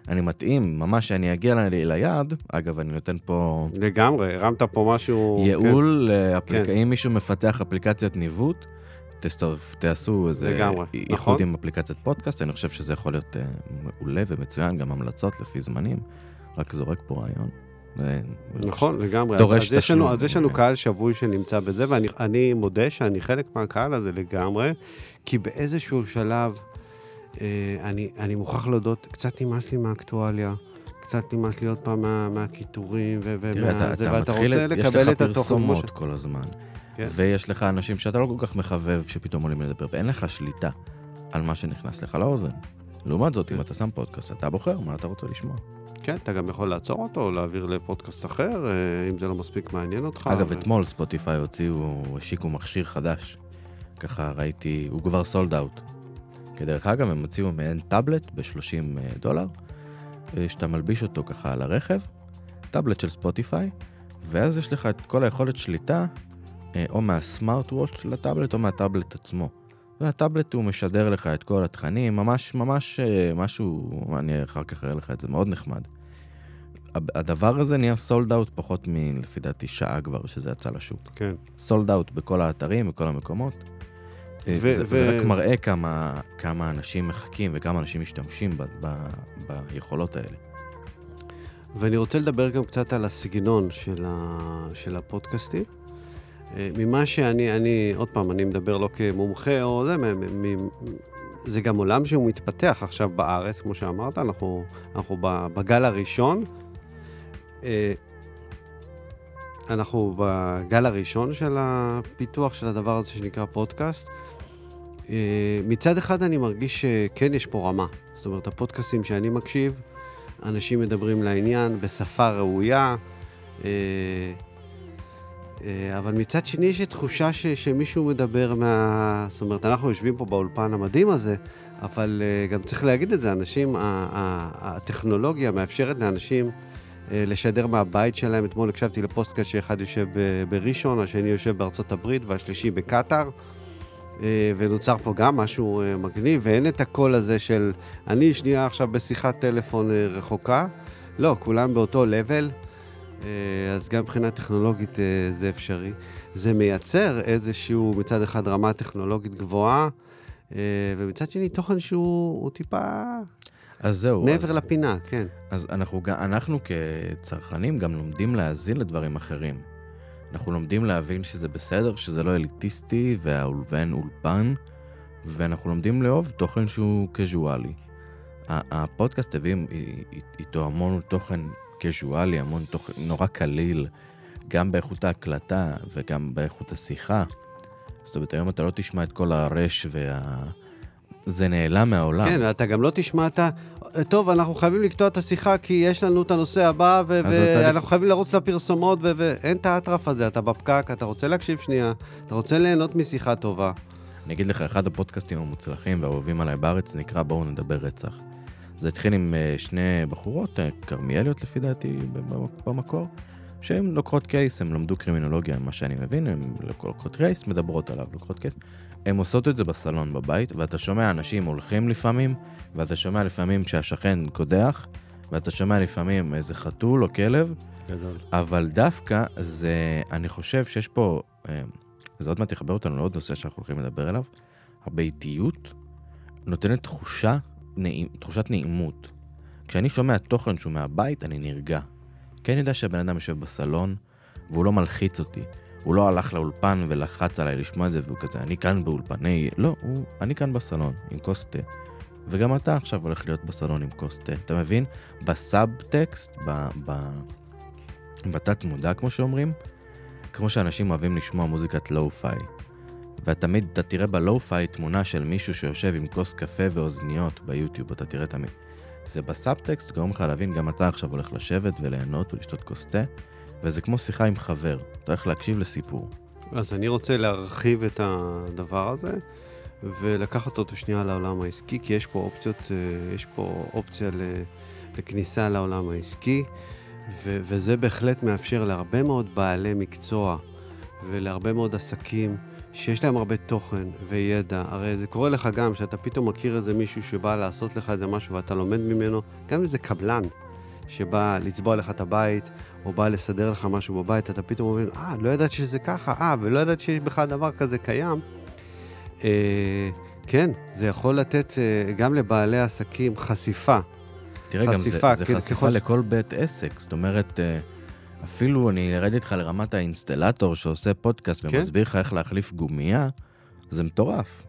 אני 0.08 0.20
מתאים, 0.20 0.78
ממש 0.78 1.08
שאני 1.08 1.32
אגיע 1.32 1.54
ל- 1.54 1.68
ליעד, 1.92 2.34
אגב, 2.52 2.78
אני 2.78 2.92
נותן 2.92 3.16
פה 3.24 3.68
לגמרי, 3.80 4.34
הרמת 4.34 4.62
פה 4.62 4.92
משהו... 4.94 5.42
ייעול, 5.46 6.10
לאפליק- 6.10 6.66
כן. 6.66 6.72
אם 6.72 6.90
מישהו 6.90 7.10
מפתח 7.10 7.60
אפליקציית 7.60 8.16
ניווט, 8.16 8.66
תצטרף- 9.20 9.74
תעשו 9.78 10.28
איזה 10.28 10.50
לגמרי, 10.50 10.86
איחוד 10.94 11.12
נכון. 11.12 11.36
עם 11.48 11.54
אפליקציית 11.54 11.98
פודקאסט, 12.02 12.42
אני 12.42 12.52
חושב 12.52 12.70
שזה 12.70 12.92
יכול 12.92 13.12
להיות 13.12 13.36
אה, 13.36 13.42
מעולה 13.82 14.22
ומצוין, 14.26 14.78
גם 14.78 14.92
המלצות 14.92 15.40
לפי 15.40 15.60
זמנים, 15.60 15.98
רק 16.58 16.72
זורק 16.72 16.98
פה 17.06 17.14
רעיון. 17.14 17.48
זה- 17.96 18.20
נכון, 18.54 18.98
לגמרי. 19.00 19.36
דורש 19.38 19.66
אז, 19.66 19.72
אז 19.72 19.78
תשלום, 19.78 20.08
אז 20.12 20.22
יש 20.22 20.36
לנו 20.36 20.48
כן. 20.48 20.54
קהל 20.54 20.74
שבוי 20.74 21.14
שנמצא 21.14 21.60
בזה, 21.60 21.84
ואני 21.88 22.06
אני 22.20 22.52
מודה 22.52 22.90
שאני 22.90 23.20
חלק 23.20 23.46
מהקהל 23.54 23.94
הזה 23.94 24.10
לגמרי, 24.12 24.72
כי 25.24 25.38
באיזשהו 25.38 26.06
שלב, 26.06 26.52
אה, 26.52 26.71
אני, 27.80 28.10
אני 28.18 28.34
מוכרח 28.34 28.66
להודות, 28.66 29.06
קצת 29.10 29.42
נמאס 29.42 29.72
לי 29.72 29.78
מהאקטואליה. 29.78 30.54
קצת 31.00 31.32
נמאס 31.32 31.60
לי 31.60 31.66
עוד 31.66 31.78
פעם 31.78 32.02
מה, 32.02 32.28
מהקיטורים 32.28 33.20
ו- 33.22 33.36
תראה, 33.52 33.70
אתה, 33.70 33.84
ומה... 33.86 33.94
זה, 33.96 34.04
אתה 34.06 34.12
ואתה 34.12 34.32
מתחיל, 34.32 34.52
רוצה 34.52 34.74
יש 34.74 34.86
לקבל 34.86 35.02
לך 35.02 35.08
את 35.08 35.20
התוכן. 35.20 35.32
כמו 35.34 35.42
פרסומות 35.42 35.88
ש- 35.88 35.90
כל 35.94 36.10
הזמן, 36.10 36.40
כן. 36.96 37.08
ויש 37.10 37.50
לך 37.50 37.62
אנשים 37.62 37.98
שאתה 37.98 38.18
לא 38.18 38.26
כל 38.26 38.46
כך 38.46 38.56
מחבב 38.56 39.02
שפתאום 39.06 39.42
עולים 39.42 39.62
לדבר, 39.62 39.86
ואין 39.92 40.06
לך 40.06 40.28
שליטה 40.28 40.70
על 41.32 41.42
מה 41.42 41.54
שנכנס 41.54 42.02
לך 42.02 42.14
לאוזן. 42.14 42.48
לעומת 43.06 43.34
זאת, 43.34 43.52
אם 43.52 43.60
אתה 43.60 43.74
שם 43.74 43.90
פודקאסט, 43.94 44.32
אתה 44.32 44.50
בוחר 44.50 44.80
מה 44.80 44.94
אתה 44.94 45.06
רוצה 45.06 45.26
לשמוע. 45.26 45.56
כן, 46.02 46.16
אתה 46.22 46.32
גם 46.32 46.48
יכול 46.48 46.68
לעצור 46.68 47.02
אותו, 47.02 47.30
להעביר 47.30 47.66
לפודקאסט 47.66 48.26
אחר, 48.26 48.66
אה, 48.66 48.70
אם 49.10 49.18
זה 49.18 49.28
לא 49.28 49.34
מספיק 49.34 49.72
מעניין 49.72 50.04
אותך. 50.04 50.30
אגב, 50.32 50.46
ו- 50.50 50.52
אתמול 50.52 50.84
ספוטיפיי 50.84 51.36
הוציאו, 51.36 52.02
השיקו 52.16 52.48
מכשיר 52.48 52.84
חדש. 52.84 53.38
ככה 54.00 54.32
ראיתי, 54.36 54.88
הוא 54.90 55.02
כבר 55.02 55.24
סולד 55.24 55.54
אאוט. 55.54 55.80
כדרך 56.56 56.86
אגב, 56.86 57.10
הם 57.10 57.20
הוציאו 57.20 57.52
מעין 57.52 57.80
טאבלט 57.80 58.30
ב-30 58.34 59.18
דולר, 59.18 59.46
אה, 60.36 60.48
שאתה 60.48 60.66
מלביש 60.66 61.02
אותו 61.02 61.24
ככה 61.24 61.52
על 61.52 61.62
הרכב, 61.62 62.00
טאבלט 62.70 63.00
של 63.00 63.08
ספוטיפיי, 63.08 63.70
ואז 64.22 64.58
יש 64.58 64.72
לך 64.72 64.86
את 64.86 65.00
כל 65.00 65.24
היכולת 65.24 65.56
שליטה, 65.56 66.06
אה, 66.76 66.84
או 66.90 67.00
מה 67.00 67.21
smart 67.21 67.72
watch 67.72 68.00
של 68.00 68.12
הטאבלט 68.12 68.54
או 68.54 68.58
מהטאבלט 68.58 69.14
עצמו. 69.14 69.48
והטאבלט 70.00 70.54
הוא 70.54 70.64
משדר 70.64 71.10
לך 71.10 71.26
את 71.26 71.42
כל 71.42 71.64
התכנים, 71.64 72.16
ממש 72.16 72.54
ממש 72.54 73.00
אה, 73.00 73.32
משהו, 73.34 73.90
אני 74.18 74.44
אחר 74.44 74.64
כך 74.64 74.84
אראה 74.84 74.94
לך 74.94 75.10
את 75.10 75.20
זה, 75.20 75.28
מאוד 75.28 75.48
נחמד. 75.48 75.88
הדבר 76.94 77.60
הזה 77.60 77.76
נהיה 77.76 77.96
sold 77.96 78.32
out 78.32 78.50
פחות 78.54 78.84
מלפי 78.88 79.40
דעתי 79.40 79.66
שעה 79.66 80.00
כבר 80.00 80.26
שזה 80.26 80.50
יצא 80.50 80.70
לשוק. 80.70 81.00
כן. 81.16 81.34
sold 81.58 81.90
out 81.90 82.10
בכל 82.10 82.40
האתרים, 82.40 82.88
בכל 82.88 83.08
המקומות. 83.08 83.54
אה, 84.48 84.58
ו- 84.60 84.76
זה, 84.76 84.82
ו- 84.82 84.86
זה 84.86 85.18
רק 85.18 85.26
מראה 85.26 85.56
כמה, 85.56 86.20
כמה 86.38 86.70
אנשים 86.70 87.08
מחכים 87.08 87.50
וכמה 87.54 87.78
אנשים 87.78 88.00
משתמשים 88.00 88.50
ב, 88.56 88.64
ב, 88.80 88.88
ביכולות 89.46 90.16
האלה. 90.16 90.36
ואני 91.76 91.96
רוצה 91.96 92.18
לדבר 92.18 92.50
גם 92.50 92.64
קצת 92.64 92.92
על 92.92 93.04
הסגנון 93.04 93.70
של, 93.70 94.04
ה... 94.06 94.68
של 94.74 94.96
הפודקאסטים. 94.96 95.64
אה, 96.56 96.70
ממה 96.78 97.06
שאני, 97.06 97.56
אני, 97.56 97.92
עוד 97.96 98.08
פעם, 98.08 98.30
אני 98.30 98.44
מדבר 98.44 98.76
לא 98.76 98.88
כמומחה 98.94 99.62
או 99.62 99.86
זה, 99.86 99.96
מ- 99.96 100.42
מ- 100.42 100.68
זה 101.46 101.60
גם 101.60 101.76
עולם 101.76 102.04
שהוא 102.04 102.28
מתפתח 102.28 102.78
עכשיו 102.82 103.08
בארץ, 103.08 103.60
כמו 103.60 103.74
שאמרת, 103.74 104.18
אנחנו, 104.18 104.64
אנחנו 104.96 105.16
בגל 105.54 105.84
הראשון. 105.84 106.44
אה, 107.64 107.92
אנחנו 109.70 110.14
בגל 110.18 110.86
הראשון 110.86 111.34
של 111.34 111.56
הפיתוח 111.58 112.54
של 112.54 112.66
הדבר 112.66 112.96
הזה 112.96 113.10
שנקרא 113.10 113.44
פודקאסט. 113.44 114.08
אה, 115.10 115.16
מצד 115.68 115.98
אחד 115.98 116.22
אני 116.22 116.36
מרגיש 116.36 116.84
שכן 116.84 117.34
יש 117.34 117.46
פה 117.46 117.68
רמה. 117.68 117.86
זאת 118.14 118.26
אומרת, 118.26 118.46
הפודקאסטים 118.46 119.04
שאני 119.04 119.28
מקשיב, 119.28 119.72
אנשים 120.42 120.80
מדברים 120.80 121.22
לעניין 121.22 121.80
בשפה 121.80 122.30
ראויה, 122.30 122.96
אה, 123.64 123.70
אה, 125.64 125.98
אבל 125.98 126.12
מצד 126.12 126.46
שני 126.46 126.66
יש 126.66 126.80
תחושה 126.80 127.32
ש, 127.32 127.46
שמישהו 127.46 128.04
מדבר 128.04 128.54
מה... 128.54 129.26
זאת 129.30 129.40
אומרת, 129.40 129.64
אנחנו 129.64 129.88
יושבים 129.88 130.16
פה 130.16 130.24
באולפן 130.24 130.74
המדהים 130.74 131.08
הזה, 131.08 131.36
אבל 131.82 132.22
גם 132.50 132.62
צריך 132.62 132.84
להגיד 132.84 133.12
את 133.12 133.20
זה, 133.20 133.32
אנשים, 133.32 133.76
הטכנולוגיה 133.78 135.50
מאפשרת 135.50 135.98
לאנשים 135.98 136.50
לשדר 137.10 137.66
מהבית 137.66 138.16
שלהם. 138.16 138.44
אתמול 138.44 138.68
הקשבתי 138.68 139.02
לפוסטקאסט 139.02 139.50
שאחד 139.50 139.80
יושב 139.80 140.06
בראשון, 140.48 140.98
השני 140.98 141.30
יושב 141.30 141.56
בארצות 141.58 141.92
הברית 141.92 142.22
והשלישי 142.24 142.70
בקטאר. 142.70 143.30
אה, 144.22 144.52
ונוצר 144.56 144.96
פה 144.98 145.14
גם 145.16 145.36
משהו 145.36 145.82
אה, 145.82 145.96
מגניב, 145.96 146.40
ואין 146.44 146.66
את 146.66 146.80
הקול 146.80 147.14
הזה 147.14 147.38
של 147.38 147.72
אני 148.06 148.34
שנייה 148.34 148.66
עכשיו 148.66 148.88
בשיחת 148.88 149.40
טלפון 149.40 149.90
אה, 149.90 150.06
רחוקה. 150.06 150.66
לא, 151.18 151.36
כולם 151.38 151.74
באותו 151.74 152.06
לבל, 152.06 152.50
אז 153.74 153.88
גם 153.88 154.02
מבחינה 154.02 154.30
טכנולוגית 154.30 154.98
זה 155.32 155.48
אפשרי. 155.48 155.92
זה 156.34 156.52
מייצר 156.52 157.20
איזשהו, 157.20 157.94
מצד 157.96 158.22
אחד, 158.22 158.48
רמה 158.48 158.72
טכנולוגית 158.72 159.34
גבוהה, 159.34 159.88
ומצד 160.98 161.30
שני, 161.30 161.48
תוכן 161.48 161.80
שהוא 161.80 162.42
הוא 162.42 162.50
טיפה 162.50 163.02
אז 163.80 163.98
זהו. 163.98 164.22
מעבר 164.22 164.44
אז, 164.44 164.56
לפינה, 164.56 164.96
כן. 165.08 165.26
אז 165.50 165.66
אנחנו, 165.70 166.02
אנחנו 166.08 166.58
כצרכנים 166.64 167.78
גם 167.78 167.94
לומדים 167.94 168.34
להאזין 168.34 168.76
לדברים 168.76 169.16
אחרים. 169.16 169.71
אנחנו 170.32 170.52
לומדים 170.52 170.84
להבין 170.84 171.24
שזה 171.24 171.48
בסדר, 171.48 171.96
שזה 171.96 172.22
לא 172.22 172.36
אליטיסטי 172.36 173.16
ואין 173.70 173.92
אולפן, 173.92 174.54
ואנחנו 175.24 175.70
לומדים 175.70 176.02
לאהוב 176.02 176.30
תוכן 176.30 176.68
שהוא 176.68 177.08
קזואלי. 177.12 177.72
הפודקאסט 178.48 179.34
הביא 179.34 179.56
איתו 180.38 180.66
המון 180.66 181.00
תוכן 181.08 181.40
קזואלי, 181.80 182.38
המון 182.38 182.64
תוכן 182.70 182.92
נורא 182.98 183.26
קליל, 183.26 183.86
גם 184.48 184.72
באיכות 184.72 185.04
ההקלטה 185.04 185.74
וגם 185.94 186.34
באיכות 186.34 186.72
השיחה. 186.72 187.24
זאת 188.02 188.16
אומרת, 188.16 188.34
היום 188.34 188.48
אתה 188.48 188.62
לא 188.62 188.70
תשמע 188.74 189.02
את 189.02 189.12
כל 189.12 189.32
הרש 189.32 189.86
וה... 189.90 190.44
זה 191.26 191.48
נעלם 191.48 191.90
מהעולם. 191.90 192.28
כן, 192.28 192.50
אתה 192.50 192.66
גם 192.66 192.82
לא 192.82 192.90
תשמע 192.94 193.26
את 193.26 193.38
ה... 193.38 193.48
טוב, 194.08 194.28
אנחנו 194.30 194.54
חייבים 194.54 194.82
לקטוע 194.82 195.06
את 195.06 195.16
השיחה 195.16 195.58
כי 195.58 195.72
יש 195.74 196.02
לנו 196.04 196.22
את 196.22 196.30
הנושא 196.30 196.64
הבא, 196.66 197.00
אתה 197.00 197.28
ואנחנו 197.28 197.78
לפ- 197.80 197.86
חייבים 197.86 198.08
לרוץ 198.08 198.34
לפרסומות, 198.34 198.98
ו- 199.02 199.12
ואין 199.16 199.56
את 199.56 199.66
האטרף 199.66 200.08
הזה, 200.08 200.26
אתה 200.26 200.40
בפקק, 200.40 200.86
אתה 200.92 201.04
רוצה 201.04 201.28
להקשיב 201.28 201.58
שנייה, 201.58 201.92
אתה 202.26 202.34
רוצה 202.34 202.58
ליהנות 202.58 202.96
משיחה 202.96 203.34
טובה. 203.34 203.72
אני 204.26 204.34
אגיד 204.34 204.46
לך, 204.46 204.60
אחד 204.62 204.86
הפודקאסטים 204.86 205.38
המוצלחים 205.38 205.98
והאהובים 206.02 206.40
עליי 206.40 206.56
בארץ 206.56 206.94
נקרא 206.94 207.22
בואו 207.22 207.44
נדבר 207.44 207.76
רצח. 207.76 208.12
זה 208.78 208.88
התחיל 208.88 209.12
עם 209.14 209.34
אה, 209.36 209.54
שני 209.58 209.80
בחורות, 210.08 210.60
אה, 210.60 210.68
כרמיאליות 210.86 211.42
לפי 211.42 211.60
דעתי 211.60 211.96
במ- 212.12 212.46
במקור, 212.66 213.06
שהן 213.60 213.86
לוקחות 213.86 214.26
קייס, 214.26 214.60
הן 214.62 214.72
למדו 214.72 214.96
קרימינולוגיה, 214.96 215.56
מה 215.58 215.72
שאני 215.72 215.94
מבין, 215.94 216.26
הן 216.26 216.40
לוקחות 216.60 217.16
קייס, 217.16 217.46
מדברות 217.46 217.90
עליו, 217.90 218.06
לוקחות 218.12 218.38
קייס. 218.38 218.54
הן 219.06 219.16
עושות 219.16 219.48
את 219.48 219.56
זה 219.56 219.64
בסלון 219.64 220.12
בבית, 220.12 220.52
ואתה 220.56 220.78
שומע 220.78 221.10
אנשים 221.10 221.44
הולכים 221.44 221.88
לפעמים, 221.88 222.34
ואתה 222.74 222.96
שומע 222.96 223.24
לפעמים 223.24 223.64
שהשכן 223.66 224.18
קודח, 224.32 224.86
ואתה 225.32 225.50
שומע 225.50 225.80
לפעמים 225.80 226.34
איזה 226.34 226.54
חתול 226.54 227.04
או 227.04 227.12
כלב, 227.12 227.54
גדול. 227.88 228.16
אבל 228.32 228.68
דווקא 228.68 229.24
זה, 229.36 230.02
אני 230.12 230.28
חושב 230.28 230.64
שיש 230.64 230.88
פה, 230.88 231.22
אה, 231.48 231.62
זה 232.18 232.30
עוד 232.30 232.38
מעט 232.38 232.52
יחבר 232.52 232.74
אותנו 232.74 232.96
לעוד 232.96 233.14
נושא 233.14 233.34
שאנחנו 233.34 233.60
הולכים 233.60 233.78
לדבר 233.78 234.08
עליו, 234.08 234.22
הביתיות 234.86 235.72
נותנת 236.46 236.82
תחושה, 236.82 237.38
נעים, 237.76 238.08
תחושת 238.18 238.50
נעימות. 238.50 239.08
כשאני 239.68 239.88
שומע 239.88 240.18
תוכן 240.18 240.58
שהוא 240.58 240.72
מהבית, 240.72 241.24
אני 241.24 241.38
נרגע. 241.38 241.80
כי 242.44 242.52
אני 242.52 242.60
יודע 242.60 242.74
שהבן 242.74 242.98
אדם 242.98 243.14
יושב 243.14 243.40
בסלון, 243.40 243.96
והוא 244.50 244.64
לא 244.64 244.72
מלחיץ 244.72 245.20
אותי. 245.20 245.42
הוא 245.84 245.94
לא 245.94 246.08
הלך 246.08 246.34
לאולפן 246.34 246.86
ולחץ 246.88 247.40
עליי 247.40 247.56
לשמוע 247.56 247.86
את 247.86 247.92
זה, 247.92 248.00
והוא 248.04 248.18
כזה, 248.18 248.38
אני 248.38 248.56
כאן 248.56 248.84
באולפני... 248.84 249.50
לא, 249.58 249.76
הוא, 249.80 250.04
אני 250.20 250.34
כאן 250.34 250.52
בסלון, 250.52 250.92
עם 251.10 251.18
כוס 251.18 251.46
תה. 251.50 251.58
וגם 252.28 252.56
אתה 252.56 252.76
עכשיו 252.76 253.02
הולך 253.02 253.26
להיות 253.26 253.44
בסלון 253.44 253.82
עם 253.82 253.90
כוס 253.90 254.18
תה. 254.18 254.32
אתה 254.32 254.54
מבין? 254.54 254.84
בסאב-טקסט, 255.24 256.30
ב... 256.46 256.68
ב... 256.84 256.92
בתת 258.26 258.64
מודע, 258.64 258.94
כמו 258.94 259.10
שאומרים, 259.10 259.52
כמו 260.32 260.48
שאנשים 260.48 260.90
אוהבים 260.90 261.16
לשמוע 261.16 261.46
מוזיקת 261.46 261.90
lo-fi. 261.90 262.38
ותמיד 263.24 263.66
אתה 263.72 263.82
תראה 263.82 264.06
ב 264.06 264.16
lo-fi 264.16 264.66
תמונה 264.66 265.04
של 265.04 265.24
מישהו 265.24 265.54
שיושב 265.54 265.94
עם 265.94 266.06
כוס 266.06 266.34
קפה 266.34 266.62
ואוזניות 266.70 267.40
ביוטיוב, 267.46 267.92
אתה 267.92 268.06
תראה 268.06 268.26
תמיד. 268.26 268.50
זה 269.06 269.22
בסאבטקסט 269.22 269.92
גורם 269.92 270.10
לך 270.10 270.20
להבין, 270.20 270.52
גם 270.52 270.68
אתה 270.68 270.88
עכשיו 270.88 271.10
הולך 271.10 271.32
לשבת 271.32 271.74
וליהנות 271.80 272.34
ולשתות 272.34 272.62
כוס 272.62 272.86
תה, 272.86 273.02
וזה 273.62 273.80
כמו 273.80 273.98
שיחה 273.98 274.24
עם 274.24 274.36
חבר, 274.36 274.78
אתה 275.04 275.12
הולך 275.12 275.26
להקשיב 275.26 275.58
לסיפור. 275.58 276.08
אז 276.52 276.72
אני 276.72 276.88
רוצה 276.88 277.16
להרחיב 277.16 277.84
את 277.84 278.00
הדבר 278.02 278.88
הזה, 278.88 279.12
ולקחת 280.00 280.58
אותו 280.58 280.76
שנייה 280.76 281.04
לעולם 281.04 281.42
העסקי, 281.42 281.78
כי 281.82 281.94
יש 281.94 282.06
פה 282.06 282.18
אופציות, 282.18 282.56
אה, 282.70 283.14
יש 283.14 283.26
פה 283.34 283.64
אופציה 283.74 284.10
לכניסה 284.98 285.48
לעולם 285.48 285.90
העסקי, 285.90 286.42
ו- 287.24 287.38
וזה 287.42 287.76
בהחלט 287.76 288.22
מאפשר 288.22 288.64
להרבה 288.64 289.02
מאוד 289.02 289.34
בעלי 289.34 289.74
מקצוע 289.74 290.36
ולהרבה 291.06 291.52
מאוד 291.52 291.74
עסקים 291.74 292.36
שיש 292.72 293.04
להם 293.04 293.16
הרבה 293.16 293.36
תוכן 293.36 293.88
וידע. 294.08 294.64
הרי 294.68 294.96
זה 294.96 295.06
קורה 295.06 295.30
לך 295.30 295.48
גם 295.54 295.74
שאתה 295.74 295.96
פתאום 295.96 296.28
מכיר 296.28 296.56
איזה 296.56 296.74
מישהו 296.74 297.02
שבא 297.02 297.36
לעשות 297.36 297.76
לך 297.76 297.90
איזה 297.90 298.06
משהו 298.06 298.34
ואתה 298.34 298.54
לומד 298.54 298.80
ממנו, 298.80 299.22
גם 299.48 299.60
אם 299.60 299.66
זה 299.66 299.78
קבלן 299.78 300.22
שבא 300.88 301.38
לצבוע 301.42 301.76
לך 301.76 301.90
את 301.90 302.00
הבית, 302.00 302.50
או 302.84 302.92
בא 302.92 303.08
לסדר 303.08 303.50
לך 303.50 303.64
משהו 303.70 304.04
בבית, 304.04 304.30
אתה 304.30 304.42
פתאום 304.42 304.74
מבין, 304.74 304.88
אה, 304.96 305.14
לא 305.20 305.28
ידעתי 305.28 305.54
שזה 305.54 305.78
ככה, 305.78 306.14
אה, 306.20 306.34
ולא 306.40 306.60
ידעתי 306.60 306.84
שיש 306.84 307.00
בכלל 307.00 307.26
דבר 307.26 307.50
כזה 307.52 307.78
קיים. 307.78 308.20
אה, 309.24 309.90
כן, 310.26 310.50
זה 310.72 310.86
יכול 310.86 311.14
לתת 311.14 311.52
אה, 311.58 311.92
גם 311.92 312.14
לבעלי 312.14 312.60
עסקים 312.60 313.16
חשיפה. 313.16 313.78
תראה, 314.48 314.74
חשיפה, 314.74 315.08
גם 315.08 315.14
זה, 315.14 315.24
זה 315.24 315.34
חשיפה 315.36 315.54
ככל... 315.54 315.68
לכל 315.68 316.00
בית 316.00 316.32
עסק, 316.32 316.80
זאת 316.80 316.92
אומרת... 316.92 317.40
אה... 317.40 317.58
אפילו 318.24 318.70
אני 318.70 318.96
ארד 318.96 319.14
איתך 319.14 319.32
לרמת 319.32 319.74
האינסטלטור 319.74 320.56
שעושה 320.56 320.94
פודקאסט 320.94 321.46
כן? 321.46 321.56
ומסביר 321.56 321.82
לך 321.82 321.96
איך 321.96 322.12
להחליף 322.12 322.52
גומייה, 322.52 323.08
זה 323.70 323.84
מטורף. 323.84 324.42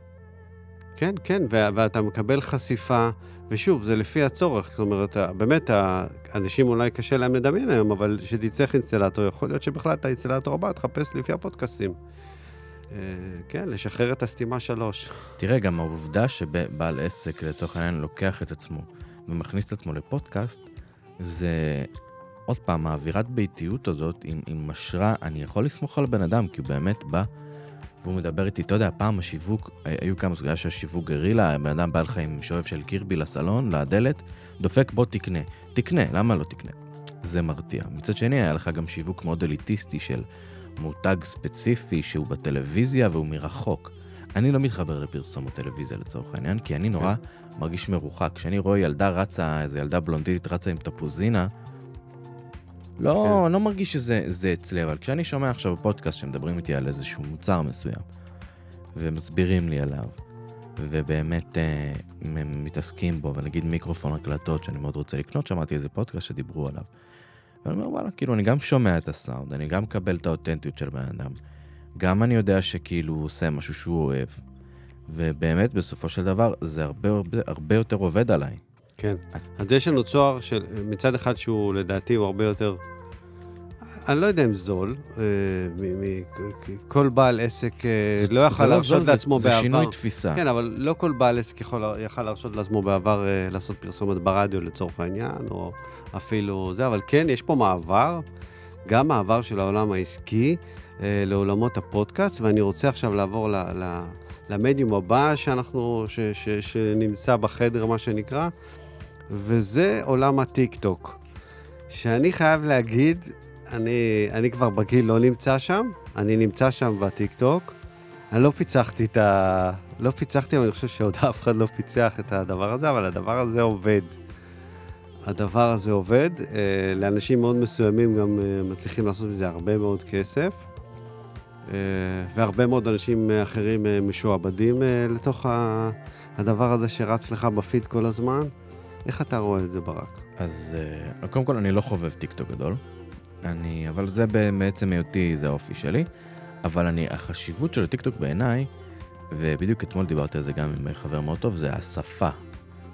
כן, 0.95 1.15
כן, 1.23 1.41
ואתה 1.49 2.01
מקבל 2.01 2.41
חשיפה, 2.41 3.09
ושוב, 3.49 3.83
זה 3.83 3.95
לפי 3.95 4.23
הצורך. 4.23 4.69
זאת 4.69 4.79
אומרת, 4.79 5.17
באמת, 5.37 5.69
האנשים 5.69 6.67
אולי 6.67 6.91
קשה 6.91 7.17
להם 7.17 7.35
לדמיין 7.35 7.69
היום, 7.69 7.91
אבל 7.91 8.19
כשתצטרך 8.23 8.73
אינסטלטור, 8.73 9.25
יכול 9.25 9.49
להיות 9.49 9.63
שבכלל 9.63 9.93
את 9.93 10.05
האינסטלטור 10.05 10.53
הבא 10.53 10.71
תחפש 10.71 11.15
לפי 11.15 11.33
הפודקאסטים. 11.33 11.93
אה, 12.91 12.97
כן, 13.49 13.69
לשחרר 13.69 14.11
את 14.11 14.23
הסתימה 14.23 14.59
שלוש. 14.59 15.09
תראה, 15.37 15.59
גם 15.59 15.79
העובדה 15.79 16.27
שבעל 16.27 16.99
עסק, 16.99 17.43
לצורך 17.43 17.77
העניין, 17.77 18.01
לוקח 18.01 18.41
את 18.41 18.51
עצמו 18.51 18.81
ומכניס 19.29 19.65
את 19.65 19.71
עצמו 19.71 19.93
לפודקאסט, 19.93 20.59
זה 21.19 21.83
עוד 22.45 22.57
פעם, 22.57 22.87
האווירת 22.87 23.29
ביתיות 23.29 23.87
הזאת 23.87 24.25
עם 24.47 24.67
משרה, 24.67 25.15
אני 25.21 25.43
יכול 25.43 25.65
לסמוך 25.65 25.97
על 25.97 26.03
הבן 26.03 26.21
אדם, 26.21 26.47
כי 26.47 26.61
הוא 26.61 26.67
באמת 26.67 27.03
בא 27.03 27.23
והוא 28.03 28.15
מדבר 28.15 28.45
איתי, 28.45 28.61
אתה 28.61 28.75
יודע, 28.75 28.89
פעם 28.97 29.19
השיווק, 29.19 29.69
היו 29.85 30.17
כמה 30.17 30.35
סוגיה 30.35 30.55
של 30.55 30.69
שיווק 30.69 31.05
גרילה, 31.05 31.55
הבן 31.55 31.79
אדם 31.79 31.91
בא 31.91 32.01
לך 32.01 32.17
עם 32.17 32.41
שואב 32.41 32.63
של 32.63 32.83
קירבי 32.83 33.15
לסלון, 33.15 33.71
לדלת, 33.71 34.21
דופק, 34.61 34.91
בוא 34.91 35.05
תקנה. 35.05 35.39
תקנה, 35.73 36.01
למה 36.13 36.35
לא 36.35 36.43
תקנה? 36.43 36.71
זה 37.23 37.41
מרתיע. 37.41 37.83
מצד 37.91 38.17
שני, 38.17 38.35
היה 38.35 38.53
לך 38.53 38.67
גם 38.67 38.87
שיווק 38.87 39.25
מאוד 39.25 39.43
אליטיסטי 39.43 39.99
של 39.99 40.23
מותג 40.79 41.15
ספציפי 41.23 42.03
שהוא 42.03 42.27
בטלוויזיה 42.27 43.09
והוא 43.11 43.27
מרחוק. 43.27 43.91
אני 44.35 44.51
לא 44.51 44.59
מתחבר 44.59 44.99
לפרסום 44.99 45.45
בטלוויזיה 45.45 45.97
לצורך 45.97 46.27
העניין, 46.33 46.59
כי 46.59 46.75
אני 46.75 46.89
נורא 46.89 47.15
כן. 47.15 47.59
מרגיש 47.59 47.89
מרוחק. 47.89 48.31
כשאני 48.35 48.59
רואה 48.59 48.79
ילדה 48.79 49.09
רצה, 49.09 49.61
איזה 49.61 49.79
ילדה 49.79 49.99
בלונדינית 49.99 50.47
רצה 50.47 50.71
עם 50.71 50.77
תפוזינה, 50.77 51.47
לא, 52.99 53.43
כן. 53.45 53.51
לא 53.51 53.59
מרגיש 53.59 53.93
שזה 53.93 54.53
אצלי, 54.53 54.83
אבל 54.83 54.97
כשאני 54.97 55.23
שומע 55.23 55.49
עכשיו 55.49 55.75
בפודקאסט 55.75 56.19
שמדברים 56.19 56.57
איתי 56.57 56.75
על 56.75 56.87
איזשהו 56.87 57.23
מוצר 57.23 57.61
מסוים, 57.61 58.01
ומסבירים 58.97 59.69
לי 59.69 59.79
עליו, 59.79 60.05
ובאמת 60.77 61.57
אה, 61.57 61.93
מתעסקים 62.45 63.21
בו, 63.21 63.33
ונגיד 63.35 63.65
מיקרופון 63.65 64.13
הקלטות 64.13 64.63
שאני 64.63 64.79
מאוד 64.79 64.95
רוצה 64.95 65.17
לקנות, 65.17 65.47
שמעתי 65.47 65.75
איזה 65.75 65.89
פודקאסט 65.89 66.27
שדיברו 66.27 66.67
עליו. 66.67 66.83
ואני 67.65 67.77
אומר, 67.77 67.89
וואלה, 67.89 68.11
כאילו, 68.11 68.33
אני 68.33 68.43
גם 68.43 68.59
שומע 68.59 68.97
את 68.97 69.07
הסאונד, 69.07 69.53
אני 69.53 69.67
גם 69.67 69.83
מקבל 69.83 70.15
את 70.15 70.25
האותנטיות 70.25 70.77
של 70.77 70.89
בן 70.89 70.99
אדם, 70.99 71.31
גם 71.97 72.23
אני 72.23 72.35
יודע 72.35 72.61
שכאילו 72.61 73.13
הוא 73.13 73.25
עושה 73.25 73.49
משהו 73.49 73.73
שהוא 73.73 74.03
אוהב, 74.03 74.27
ובאמת, 75.09 75.73
בסופו 75.73 76.09
של 76.09 76.23
דבר, 76.23 76.53
זה 76.61 76.83
הרבה, 76.83 77.09
הרבה, 77.09 77.37
הרבה 77.47 77.75
יותר 77.75 77.95
עובד 77.95 78.31
עליי. 78.31 78.57
כן. 79.03 79.15
אז 79.57 79.71
יש 79.71 79.87
לנו 79.87 80.03
צוהר 80.03 80.39
של, 80.41 80.63
מצד 80.85 81.15
אחד 81.15 81.37
שהוא 81.37 81.73
לדעתי 81.73 82.13
הוא 82.13 82.25
הרבה 82.25 82.45
יותר, 82.45 82.75
אני 84.07 84.21
לא 84.21 84.25
יודע 84.25 84.45
אם 84.45 84.53
זול, 84.53 84.95
אה, 85.17 85.23
כל 86.87 87.09
בעל 87.09 87.39
עסק 87.39 87.85
אה, 87.85 88.25
לא 88.29 88.41
יכל 88.41 88.63
לא 88.63 88.69
להרשות 88.69 89.07
לעצמו 89.07 89.39
בעבר. 89.39 89.55
זה 89.55 89.61
שינוי 89.61 89.85
תפיסה. 89.91 90.35
כן, 90.35 90.47
אבל 90.47 90.73
לא 90.77 90.95
כל 90.97 91.11
בעל 91.11 91.39
עסק 91.39 91.61
יכול, 91.61 91.83
יכל 91.99 92.23
להרשות 92.23 92.55
לעצמו 92.55 92.81
בעבר 92.81 93.25
אה, 93.25 93.47
לעשות 93.51 93.77
פרסומת 93.77 94.17
ברדיו 94.17 94.61
לצורך 94.61 94.99
העניין, 94.99 95.47
או 95.51 95.71
אפילו 96.17 96.73
זה, 96.75 96.87
אבל 96.87 97.01
כן, 97.07 97.25
יש 97.29 97.41
פה 97.41 97.55
מעבר, 97.55 98.19
גם 98.87 99.07
מעבר 99.07 99.41
של 99.41 99.59
העולם 99.59 99.91
העסקי 99.91 100.55
לעולמות 100.99 101.77
הפודקאסט, 101.77 102.41
ואני 102.41 102.61
רוצה 102.61 102.89
עכשיו 102.89 103.15
לעבור 103.15 103.49
ל... 103.49 103.55
ל 103.55 103.99
למדיום 104.49 104.93
הבא 104.93 105.35
שאנחנו, 105.35 106.05
ש, 106.07 106.19
ש, 106.19 106.49
שנמצא 106.49 107.35
בחדר, 107.35 107.85
מה 107.85 107.97
שנקרא, 107.97 108.49
וזה 109.33 110.01
עולם 110.03 110.39
הטיק-טוק. 110.39 111.19
שאני 111.89 112.31
חייב 112.31 112.63
להגיד, 112.63 113.25
אני, 113.71 114.27
אני 114.31 114.51
כבר 114.51 114.69
בגיל 114.69 115.05
לא 115.05 115.19
נמצא 115.19 115.57
שם, 115.57 115.89
אני 116.15 116.37
נמצא 116.37 116.71
שם 116.71 116.99
בטיק-טוק. 116.99 117.73
אני 118.31 118.43
לא 118.43 118.49
פיצחתי 118.49 119.05
את 119.05 119.17
ה... 119.17 119.71
לא 119.99 120.11
פיצחתי, 120.11 120.57
אבל 120.57 120.63
אני 120.65 120.71
חושב 120.71 120.87
שעוד 120.87 121.15
אף 121.29 121.41
אחד 121.41 121.55
לא 121.55 121.65
פיצח 121.65 122.19
את 122.19 122.31
הדבר 122.31 122.71
הזה, 122.71 122.89
אבל 122.89 123.05
הדבר 123.05 123.39
הזה 123.39 123.61
עובד. 123.61 124.01
הדבר 125.25 125.69
הזה 125.69 125.91
עובד. 125.91 126.29
אה, 126.39 126.93
לאנשים 126.95 127.41
מאוד 127.41 127.55
מסוימים 127.55 128.15
גם 128.15 128.39
אה, 128.39 128.63
מצליחים 128.71 129.05
לעשות 129.05 129.29
מזה 129.29 129.47
הרבה 129.47 129.77
מאוד 129.77 130.03
כסף. 130.03 130.53
אה, 131.71 131.75
והרבה 132.35 132.67
מאוד 132.67 132.87
אנשים 132.87 133.31
אחרים 133.43 134.09
משועבדים 134.09 134.75
לתוך 135.09 135.45
הדבר 136.37 136.73
הזה 136.73 136.89
שרץ 136.89 137.31
לך 137.31 137.45
בפיד 137.45 137.87
כל 137.87 138.05
הזמן. 138.05 138.43
איך 139.05 139.21
אתה 139.21 139.37
רואה 139.37 139.63
את 139.63 139.71
זה, 139.71 139.81
ברק? 139.81 140.19
אז 140.37 140.75
אה, 141.23 141.27
קודם 141.27 141.45
כל, 141.45 141.57
אני 141.57 141.71
לא 141.71 141.81
חובב 141.81 142.09
טיקטוק 142.09 142.51
גדול. 142.51 142.75
אני, 143.45 143.89
אבל 143.89 144.07
זה 144.07 144.25
בעצם 144.57 144.91
היותי, 144.91 145.37
זה 145.37 145.47
האופי 145.47 145.73
שלי. 145.73 146.03
אבל 146.63 146.85
אני, 146.85 147.07
החשיבות 147.09 147.73
של 147.73 147.83
הטיקטוק 147.83 148.15
בעיניי, 148.19 148.65
ובדיוק 149.31 149.83
אתמול 149.83 150.05
דיברתי 150.05 150.37
על 150.37 150.43
זה 150.43 150.53
גם 150.53 150.73
עם 150.79 150.93
חבר 150.93 151.21
מאוד 151.21 151.39
טוב, 151.39 151.55
זה 151.55 151.73
השפה 151.73 152.29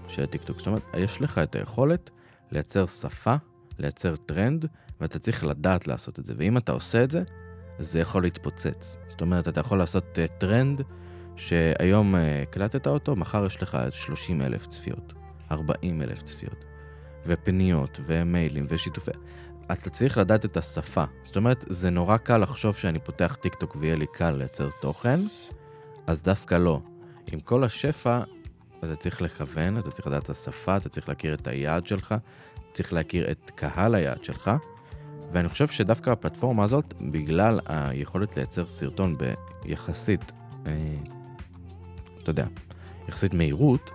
של 0.08 0.24
הטיקטוק. 0.24 0.58
זאת 0.58 0.68
אומרת, 0.68 0.82
יש 0.98 1.22
לך 1.22 1.38
את 1.38 1.56
היכולת 1.56 2.10
לייצר 2.52 2.86
שפה, 2.86 3.36
לייצר 3.80 4.16
טרנד, 4.16 4.66
ואתה 5.02 5.20
צריך 5.20 5.44
לדעת 5.44 5.88
לעשות 5.88 6.20
את 6.20 6.26
זה. 6.26 6.34
ואם 6.38 6.58
אתה 6.58 6.72
עושה 6.72 7.04
את 7.04 7.12
זה, 7.12 7.24
זה 7.80 8.00
יכול 8.00 8.24
להתפוצץ. 8.24 8.98
זאת 9.08 9.22
אומרת, 9.22 9.48
אתה 9.48 9.60
יכול 9.60 9.78
לעשות 9.78 10.18
אה, 10.18 10.32
טרנד 10.38 10.82
שהיום 11.36 12.16
אה, 12.16 12.18
הקלטת 12.44 12.88
אותו, 12.88 13.16
מחר 13.16 13.46
יש 13.46 13.64
לך 13.64 13.78
30 13.92 14.42
אלף 14.42 14.68
צפיות. 14.68 15.19
40 15.52 16.02
אלף 16.02 16.22
צפיות, 16.22 16.66
ופניות, 17.26 18.00
ומיילים, 18.06 18.66
ושיתופי... 18.70 19.12
אתה 19.72 19.90
צריך 19.90 20.18
לדעת 20.18 20.46
את 20.46 20.58
השפה. 20.58 21.04
זאת 21.24 21.36
אומרת, 21.36 21.66
זה 21.70 21.90
נורא 21.90 22.18
קל 22.18 22.38
לחשוב 22.38 22.76
שאני 22.76 23.00
פותח 23.00 23.38
טיק 23.42 23.56
טוק 23.56 23.76
ויהיה 23.80 23.96
לי 23.96 24.06
קל 24.14 24.32
לייצר 24.32 24.70
תוכן, 24.82 25.20
אז 26.08 26.22
דווקא 26.22 26.56
לא. 26.56 26.82
עם 27.32 27.40
כל 27.40 27.64
השפע, 27.64 28.22
אתה 28.80 28.96
צריך 28.96 29.22
לכוון, 29.22 29.78
אתה 29.78 29.92
צריך 29.92 30.08
לדעת 30.08 30.24
את 30.24 30.30
השפה, 30.30 30.78
אתה 30.78 30.90
צריך 30.90 31.10
להכיר 31.10 31.34
את 31.34 31.48
היעד 31.48 31.88
שלך, 31.88 32.16
צריך 32.74 32.94
להכיר 32.94 33.32
את 33.32 33.52
קהל 33.56 33.96
היעד 33.96 34.24
שלך, 34.24 34.52
ואני 35.32 35.50
חושב 35.50 35.68
שדווקא 35.68 36.10
הפלטפורמה 36.10 36.64
הזאת, 36.64 36.94
בגלל 37.02 37.60
היכולת 37.66 38.38
לייצר 38.38 38.68
סרטון 38.68 39.16
ביחסית, 39.64 40.32
אה, 40.68 40.96
אתה 42.24 42.30
יודע, 42.30 42.46
יחסית 43.08 43.34
מהירות, 43.34 43.92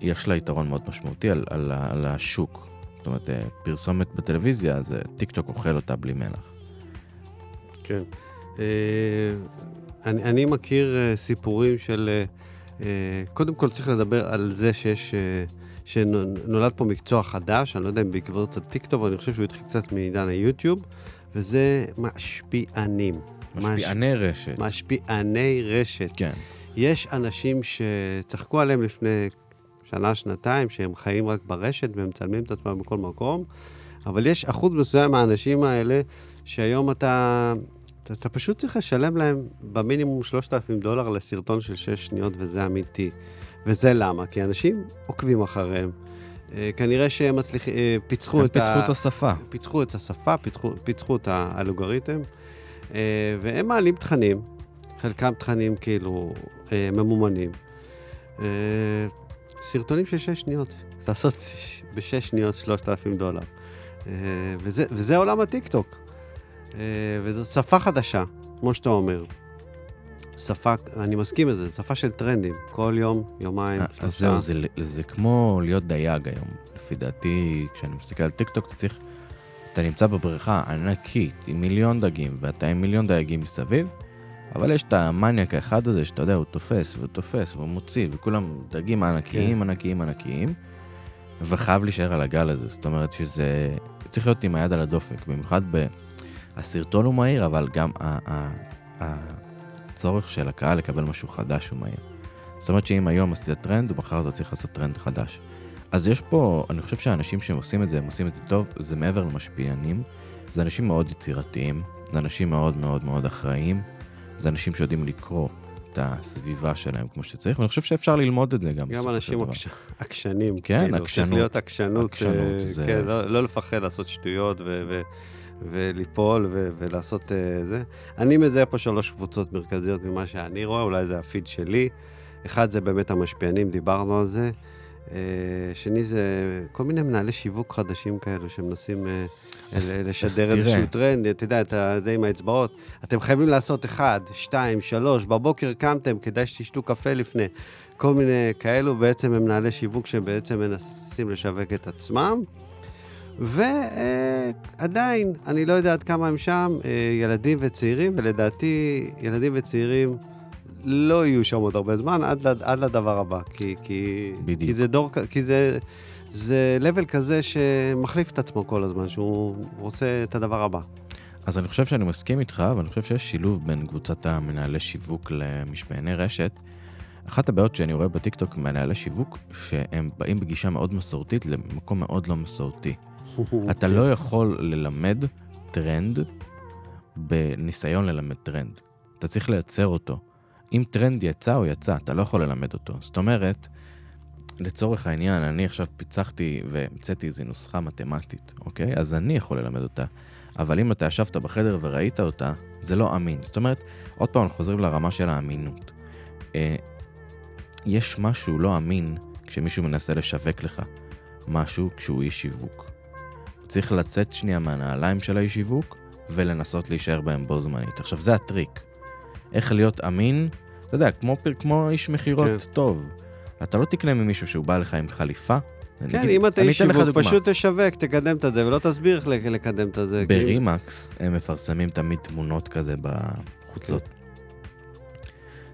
יש 0.00 0.28
לה 0.28 0.36
יתרון 0.36 0.68
מאוד 0.68 0.82
משמעותי 0.88 1.30
על, 1.30 1.44
על, 1.50 1.72
על 1.72 2.06
השוק. 2.06 2.66
זאת 2.98 3.06
אומרת, 3.06 3.30
אה, 3.30 3.42
פרסומת 3.62 4.14
בטלוויזיה, 4.14 4.76
אז 4.76 4.94
טיק 5.16 5.30
טוק 5.30 5.48
אוכל 5.48 5.76
אותה 5.76 5.96
בלי 5.96 6.12
מלח. 6.12 6.52
כן. 7.84 8.02
אה, 8.58 8.64
אני, 10.06 10.22
אני 10.22 10.44
מכיר 10.44 10.96
אה, 10.96 11.16
סיפורים 11.16 11.78
של... 11.78 12.24
קודם 13.34 13.54
כל 13.54 13.70
צריך 13.70 13.88
לדבר 13.88 14.26
על 14.28 14.52
זה 14.52 14.72
שיש... 14.72 15.14
שנולד 15.84 16.72
פה 16.76 16.84
מקצוע 16.84 17.22
חדש, 17.22 17.76
אני 17.76 17.84
לא 17.84 17.88
יודע 17.88 18.02
אם 18.02 18.10
בעקבות 18.10 18.56
הטיקטוק, 18.56 19.00
אבל 19.00 19.08
אני 19.08 19.16
חושב 19.16 19.34
שהוא 19.34 19.44
התחיל 19.44 19.62
קצת 19.62 19.92
מעידן 19.92 20.28
היוטיוב, 20.28 20.86
וזה 21.34 21.86
משפיענים. 21.98 23.14
משפיעני 23.54 24.14
מש... 24.14 24.20
רשת. 24.20 24.58
משפיעני 24.58 25.62
רשת. 25.62 26.10
כן. 26.16 26.32
יש 26.76 27.08
אנשים 27.12 27.60
שצחקו 27.62 28.60
עליהם 28.60 28.82
לפני 28.82 29.28
שנה, 29.90 30.14
שנתיים, 30.14 30.68
שהם 30.68 30.94
חיים 30.94 31.28
רק 31.28 31.40
ברשת 31.46 31.90
והם 31.94 32.08
מצלמים 32.08 32.42
את 32.42 32.50
עצמם 32.50 32.78
בכל 32.78 32.98
מקום, 32.98 33.44
אבל 34.06 34.26
יש 34.26 34.44
אחוז 34.44 34.72
מסוים 34.72 35.10
מהאנשים 35.10 35.62
האלה, 35.62 36.00
שהיום 36.44 36.90
אתה, 36.90 37.54
אתה, 38.02 38.14
אתה 38.14 38.28
פשוט 38.28 38.58
צריך 38.58 38.76
לשלם 38.76 39.16
להם 39.16 39.42
במינימום 39.60 40.22
3,000 40.22 40.80
דולר 40.80 41.08
לסרטון 41.08 41.60
של 41.60 41.74
6 41.74 42.06
שניות, 42.06 42.32
וזה 42.36 42.66
אמיתי. 42.66 43.10
וזה 43.66 43.94
למה? 43.94 44.26
כי 44.26 44.42
אנשים 44.42 44.84
עוקבים 45.06 45.42
אחריהם. 45.42 45.90
אה, 46.54 46.70
כנראה 46.76 47.10
שהם 47.10 47.36
מצליחים, 47.36 47.74
אה, 47.74 47.96
פיצחו 48.06 48.44
את 48.44 48.56
ה... 48.56 48.60
פיצחו 48.60 48.78
את 48.84 48.88
השפה. 48.88 49.32
פיצחו 49.48 49.82
את 49.82 49.94
השפה, 49.94 50.36
פיצחו, 50.36 50.72
פיצחו 50.84 51.16
את 51.16 51.28
האלגוריתם, 51.28 52.20
אה, 52.94 53.00
והם 53.40 53.68
מעלים 53.68 53.94
תכנים, 53.94 54.40
חלקם 54.98 55.32
תכנים 55.34 55.76
כאילו 55.76 56.32
ממומנים. 56.72 57.50
סרטונים 59.62 60.06
של 60.06 60.18
שש 60.18 60.40
שניות, 60.40 60.74
לעשות 61.08 61.34
בשש 61.94 62.28
שניות 62.28 62.54
3,000 62.54 63.16
דולר. 63.16 63.42
וזה, 64.58 64.84
וזה 64.90 65.16
עולם 65.16 65.40
הטיקטוק. 65.40 65.98
וזו 67.22 67.44
שפה 67.44 67.78
חדשה, 67.78 68.24
כמו 68.60 68.74
שאתה 68.74 68.88
אומר. 68.88 69.24
שפה, 70.38 70.74
אני 70.96 71.16
מסכים 71.16 71.48
לזה, 71.48 71.70
שפה 71.70 71.94
של 71.94 72.10
טרנדים. 72.10 72.54
כל 72.70 72.94
יום, 72.98 73.22
יומיים, 73.40 73.82
שלושה. 73.90 74.04
אז 74.04 74.18
זהו, 74.18 74.40
זה, 74.40 74.52
זה 74.80 75.02
כמו 75.02 75.60
להיות 75.64 75.86
דייג 75.86 76.28
היום. 76.28 76.48
לפי 76.76 76.94
דעתי, 76.94 77.66
כשאני 77.74 77.94
מסתכל 77.96 78.22
על 78.22 78.30
טיקטוק, 78.30 78.66
אתה 78.66 78.74
צריך... 78.74 78.98
אתה 79.72 79.82
נמצא 79.82 80.06
בבריכה 80.06 80.62
ענקית 80.68 81.34
עם 81.46 81.60
מיליון 81.60 82.00
דגים, 82.00 82.38
ואתה 82.40 82.66
עם 82.66 82.80
מיליון 82.80 83.06
דייגים 83.06 83.40
מסביב, 83.40 83.88
אבל 84.56 84.70
יש 84.70 84.82
את 84.82 84.92
המניאק 84.92 85.54
האחד 85.54 85.88
הזה, 85.88 86.04
שאתה 86.04 86.22
יודע, 86.22 86.34
הוא 86.34 86.44
תופס, 86.44 86.96
והוא 86.96 87.06
תופס, 87.06 87.56
והוא 87.56 87.68
מוציא, 87.68 88.08
וכולם 88.10 88.58
דגים 88.70 89.02
ענקיים, 89.02 89.56
כן. 89.56 89.70
ענקיים, 89.70 90.00
ענקיים, 90.00 90.54
וחייב 91.42 91.84
להישאר 91.84 92.12
על 92.12 92.20
הגל 92.20 92.50
הזה. 92.50 92.68
זאת 92.68 92.86
אומרת 92.86 93.12
שזה... 93.12 93.76
צריך 94.10 94.26
להיות 94.26 94.44
עם 94.44 94.54
היד 94.54 94.72
על 94.72 94.80
הדופק, 94.80 95.26
במיוחד 95.26 95.62
ב... 95.70 95.86
הסרטון 96.56 97.04
הוא 97.04 97.14
מהיר, 97.14 97.46
אבל 97.46 97.68
גם 97.72 97.90
ה... 98.00 98.18
ה... 98.26 98.50
ה... 99.00 99.16
הצורך 99.96 100.30
של 100.30 100.48
הקהל 100.48 100.78
לקבל 100.78 101.04
משהו 101.04 101.28
חדש 101.28 101.72
ומהיר. 101.72 101.96
זאת 102.58 102.68
אומרת 102.68 102.86
שאם 102.86 103.08
היום 103.08 103.32
עשית 103.32 103.60
טרנד, 103.60 103.90
ומחר 103.90 104.20
אתה 104.20 104.32
צריך 104.32 104.52
לעשות 104.52 104.70
טרנד 104.70 104.98
חדש. 104.98 105.40
אז 105.92 106.08
יש 106.08 106.20
פה, 106.20 106.66
אני 106.70 106.82
חושב 106.82 106.96
שהאנשים 106.96 107.40
שעושים 107.40 107.82
את 107.82 107.88
זה, 107.88 107.98
הם 107.98 108.04
עושים 108.06 108.26
את 108.26 108.34
זה 108.34 108.42
טוב, 108.42 108.66
זה 108.78 108.96
מעבר 108.96 109.24
למשפיענים, 109.24 110.02
זה 110.50 110.62
אנשים 110.62 110.86
מאוד 110.86 111.10
יצירתיים, 111.10 111.82
זה 112.12 112.18
אנשים 112.18 112.50
מאוד 112.50 112.76
מאוד 112.76 113.04
מאוד 113.04 113.26
אחראיים, 113.26 113.82
זה 114.38 114.48
אנשים 114.48 114.74
שיודעים 114.74 115.06
לקרוא 115.06 115.48
את 115.92 115.98
הסביבה 116.02 116.74
שלהם 116.74 117.06
כמו 117.14 117.22
שצריך, 117.22 117.58
ואני 117.58 117.68
חושב 117.68 117.82
שאפשר 117.82 118.16
ללמוד 118.16 118.54
את 118.54 118.62
זה 118.62 118.72
גם. 118.72 118.88
גם 118.88 119.08
אנשים 119.08 119.42
עקש... 119.42 119.68
עקשנים. 119.98 120.60
כן, 120.60 120.78
כאילו, 120.78 120.96
עקשנות. 120.96 121.28
צריך 121.28 121.32
להיות 121.32 121.56
עקשנות. 121.56 122.10
עקשנות 122.10 122.36
אה, 122.36 122.58
זה... 122.58 122.84
כן, 122.86 123.04
לא, 123.04 123.30
לא 123.30 123.42
לפחד 123.42 123.82
לעשות 123.82 124.08
שטויות 124.08 124.60
ו... 124.60 124.84
ו... 124.88 125.02
וליפול 125.70 126.48
ו- 126.50 126.70
ולעשות 126.78 127.22
uh, 127.22 127.64
זה. 127.64 127.82
אני 128.18 128.36
מזהה 128.36 128.66
פה 128.66 128.78
שלוש 128.78 129.10
קבוצות 129.10 129.52
מרכזיות 129.52 130.04
ממה 130.04 130.26
שאני 130.26 130.64
רואה, 130.64 130.82
אולי 130.82 131.06
זה 131.06 131.18
הפיד 131.18 131.46
שלי. 131.46 131.88
אחד 132.46 132.70
זה 132.70 132.80
באמת 132.80 133.10
המשפיענים, 133.10 133.70
דיברנו 133.70 134.18
על 134.20 134.26
זה. 134.26 134.50
Uh, 135.06 135.10
שני 135.74 136.04
זה 136.04 136.22
כל 136.72 136.84
מיני 136.84 137.02
מנהלי 137.02 137.32
שיווק 137.32 137.72
חדשים 137.72 138.18
כאלו 138.18 138.50
שמנסים 138.50 139.06
uh, 139.06 139.08
לשדר 140.04 140.52
איזשהו 140.52 140.86
טרנד, 140.90 141.26
אתה 141.26 141.44
יודע, 141.44 141.60
את 141.60 142.04
זה 142.04 142.12
עם 142.12 142.24
האצבעות. 142.24 142.76
אתם 143.04 143.20
חייבים 143.20 143.48
לעשות 143.48 143.84
אחד, 143.84 144.20
שתיים, 144.32 144.80
שלוש, 144.80 145.24
בבוקר 145.24 145.72
קמתם, 145.72 146.18
כדאי 146.18 146.46
שתשתו 146.46 146.82
קפה 146.82 147.12
לפני. 147.12 147.46
כל 147.96 148.14
מיני 148.14 148.52
כאלו, 148.58 148.96
בעצם 148.96 149.32
הם 149.32 149.44
מנהלי 149.44 149.70
שיווק 149.70 150.06
שבעצם 150.06 150.58
מנסים 150.58 151.30
לשווק 151.30 151.72
את 151.72 151.86
עצמם. 151.86 152.42
ועדיין, 153.38 155.32
אני 155.46 155.66
לא 155.66 155.72
יודע 155.72 155.92
עד 155.92 156.02
כמה 156.02 156.28
הם 156.28 156.38
שם, 156.38 156.72
אה, 156.84 156.90
ילדים 157.22 157.58
וצעירים, 157.60 158.12
ולדעתי 158.16 159.06
ילדים 159.22 159.52
וצעירים 159.54 160.16
לא 160.84 161.26
יהיו 161.26 161.44
שם 161.44 161.56
עוד 161.56 161.76
הרבה 161.76 161.96
זמן, 161.96 162.24
עד, 162.24 162.46
עד 162.46 162.78
לדבר 162.78 163.18
הבא. 163.18 163.40
כי, 163.54 163.74
כי, 163.82 164.32
בדיוק. 164.44 164.60
כי 164.60 164.74
זה 164.74 164.86
דור, 164.86 165.10
כי 165.30 165.42
זה, 165.42 165.78
זה 166.30 166.78
level 166.80 167.04
כזה 167.04 167.42
שמחליף 167.42 168.30
את 168.30 168.38
עצמו 168.38 168.66
כל 168.66 168.82
הזמן, 168.82 169.08
שהוא 169.08 169.56
רוצה 169.78 170.22
את 170.24 170.34
הדבר 170.34 170.62
הבא. 170.62 170.80
אז 171.46 171.58
אני 171.58 171.68
חושב 171.68 171.84
שאני 171.84 172.04
מסכים 172.04 172.40
איתך, 172.40 172.62
ואני 172.76 172.88
חושב 172.88 173.02
שיש 173.02 173.30
שילוב 173.30 173.66
בין 173.66 173.86
קבוצת 173.86 174.26
המנהלי 174.26 174.80
שיווק 174.80 175.30
למשפיעני 175.30 176.14
רשת. 176.14 176.52
אחת 177.28 177.48
הבעיות 177.48 177.74
שאני 177.74 177.92
רואה 177.92 178.08
בטיקטוק 178.08 178.56
מנהלי 178.56 178.94
שיווק, 178.94 179.38
שהם 179.52 180.10
באים 180.18 180.40
בגישה 180.40 180.70
מאוד 180.70 180.94
מסורתית 180.94 181.46
למקום 181.46 181.98
מאוד 181.98 182.26
לא 182.26 182.36
מסורתי. 182.36 182.94
אתה 183.70 183.88
לא 183.88 184.10
יכול 184.10 184.58
ללמד 184.60 185.24
טרנד 185.70 186.18
בניסיון 187.16 188.06
ללמד 188.06 188.36
טרנד. 188.42 188.80
אתה 189.18 189.28
צריך 189.28 189.50
לייצר 189.50 189.86
אותו. 189.86 190.18
אם 190.72 190.84
טרנד 190.90 191.24
יצא, 191.24 191.54
הוא 191.54 191.66
יצא, 191.66 191.96
אתה 191.96 192.14
לא 192.14 192.22
יכול 192.22 192.42
ללמד 192.42 192.72
אותו. 192.72 192.94
זאת 193.00 193.16
אומרת, 193.16 193.68
לצורך 194.58 195.06
העניין, 195.06 195.42
אני 195.42 195.64
עכשיו 195.64 195.86
פיצחתי 195.96 196.62
והמצאתי 196.68 197.26
איזו 197.26 197.44
נוסחה 197.44 197.80
מתמטית, 197.80 198.52
אוקיי? 198.60 198.94
אז 198.96 199.14
אני 199.14 199.36
יכול 199.36 199.58
ללמד 199.58 199.82
אותה. 199.82 200.04
אבל 200.58 200.80
אם 200.80 200.92
אתה 200.92 201.06
ישבת 201.06 201.36
בחדר 201.36 201.78
וראית 201.80 202.20
אותה, 202.20 202.52
זה 202.80 202.96
לא 202.96 203.16
אמין. 203.16 203.38
זאת 203.42 203.56
אומרת, 203.56 203.84
עוד 204.18 204.28
פעם, 204.28 204.42
אנחנו 204.42 204.56
חוזרים 204.56 204.78
לרמה 204.78 205.10
של 205.10 205.28
האמינות. 205.28 205.90
אה, 206.54 206.76
יש 207.86 208.18
משהו 208.18 208.58
לא 208.58 208.76
אמין 208.76 209.18
כשמישהו 209.46 209.82
מנסה 209.82 210.14
לשווק 210.14 210.62
לך 210.62 210.82
משהו 211.48 211.90
כשהוא 211.96 212.22
איש 212.22 212.40
שיווק. 212.40 212.90
צריך 213.68 213.92
לצאת 213.92 214.32
שנייה 214.32 214.58
מהנעליים 214.58 215.20
של 215.20 215.36
האיש 215.36 215.54
שיווק 215.54 215.96
ולנסות 216.30 216.90
להישאר 216.90 217.20
בהם 217.20 217.46
בו 217.46 217.60
זמנית. 217.60 218.00
עכשיו, 218.00 218.20
זה 218.20 218.34
הטריק. 218.34 218.80
איך 219.52 219.72
להיות 219.72 220.04
אמין, 220.04 220.48
אתה 220.86 220.94
יודע, 220.94 221.10
כמו, 221.10 221.36
כמו 221.58 221.90
איש 221.90 222.08
מכירות 222.08 222.46
כן. 222.46 222.72
טוב. 222.72 223.02
אתה 223.62 223.78
לא 223.78 223.84
תקנה 223.84 224.14
ממישהו 224.14 224.46
שהוא 224.46 224.64
בא 224.64 224.78
לך 224.78 224.94
עם 224.94 225.08
חליפה. 225.08 225.58
כן, 226.08 226.18
נגיד, 226.18 226.30
אם 226.30 226.46
אתה 226.46 226.62
איש 226.62 226.78
שיווק, 226.78 227.18
פשוט 227.18 227.48
תשווק, 227.48 227.94
תקדם 227.94 228.36
את 228.36 228.54
זה, 228.54 228.66
ולא 228.66 228.78
תסביר 228.78 229.16
איך 229.16 229.28
לקדם 229.28 229.88
את 229.88 230.08
זה. 230.08 230.24
ברימקס 230.28 231.10
הם 231.20 231.34
מפרסמים 231.34 231.90
תמיד 231.90 232.18
תמונות 232.18 232.68
כזה 232.68 232.94
בחוצות. 233.02 234.02
כן. 234.02 234.16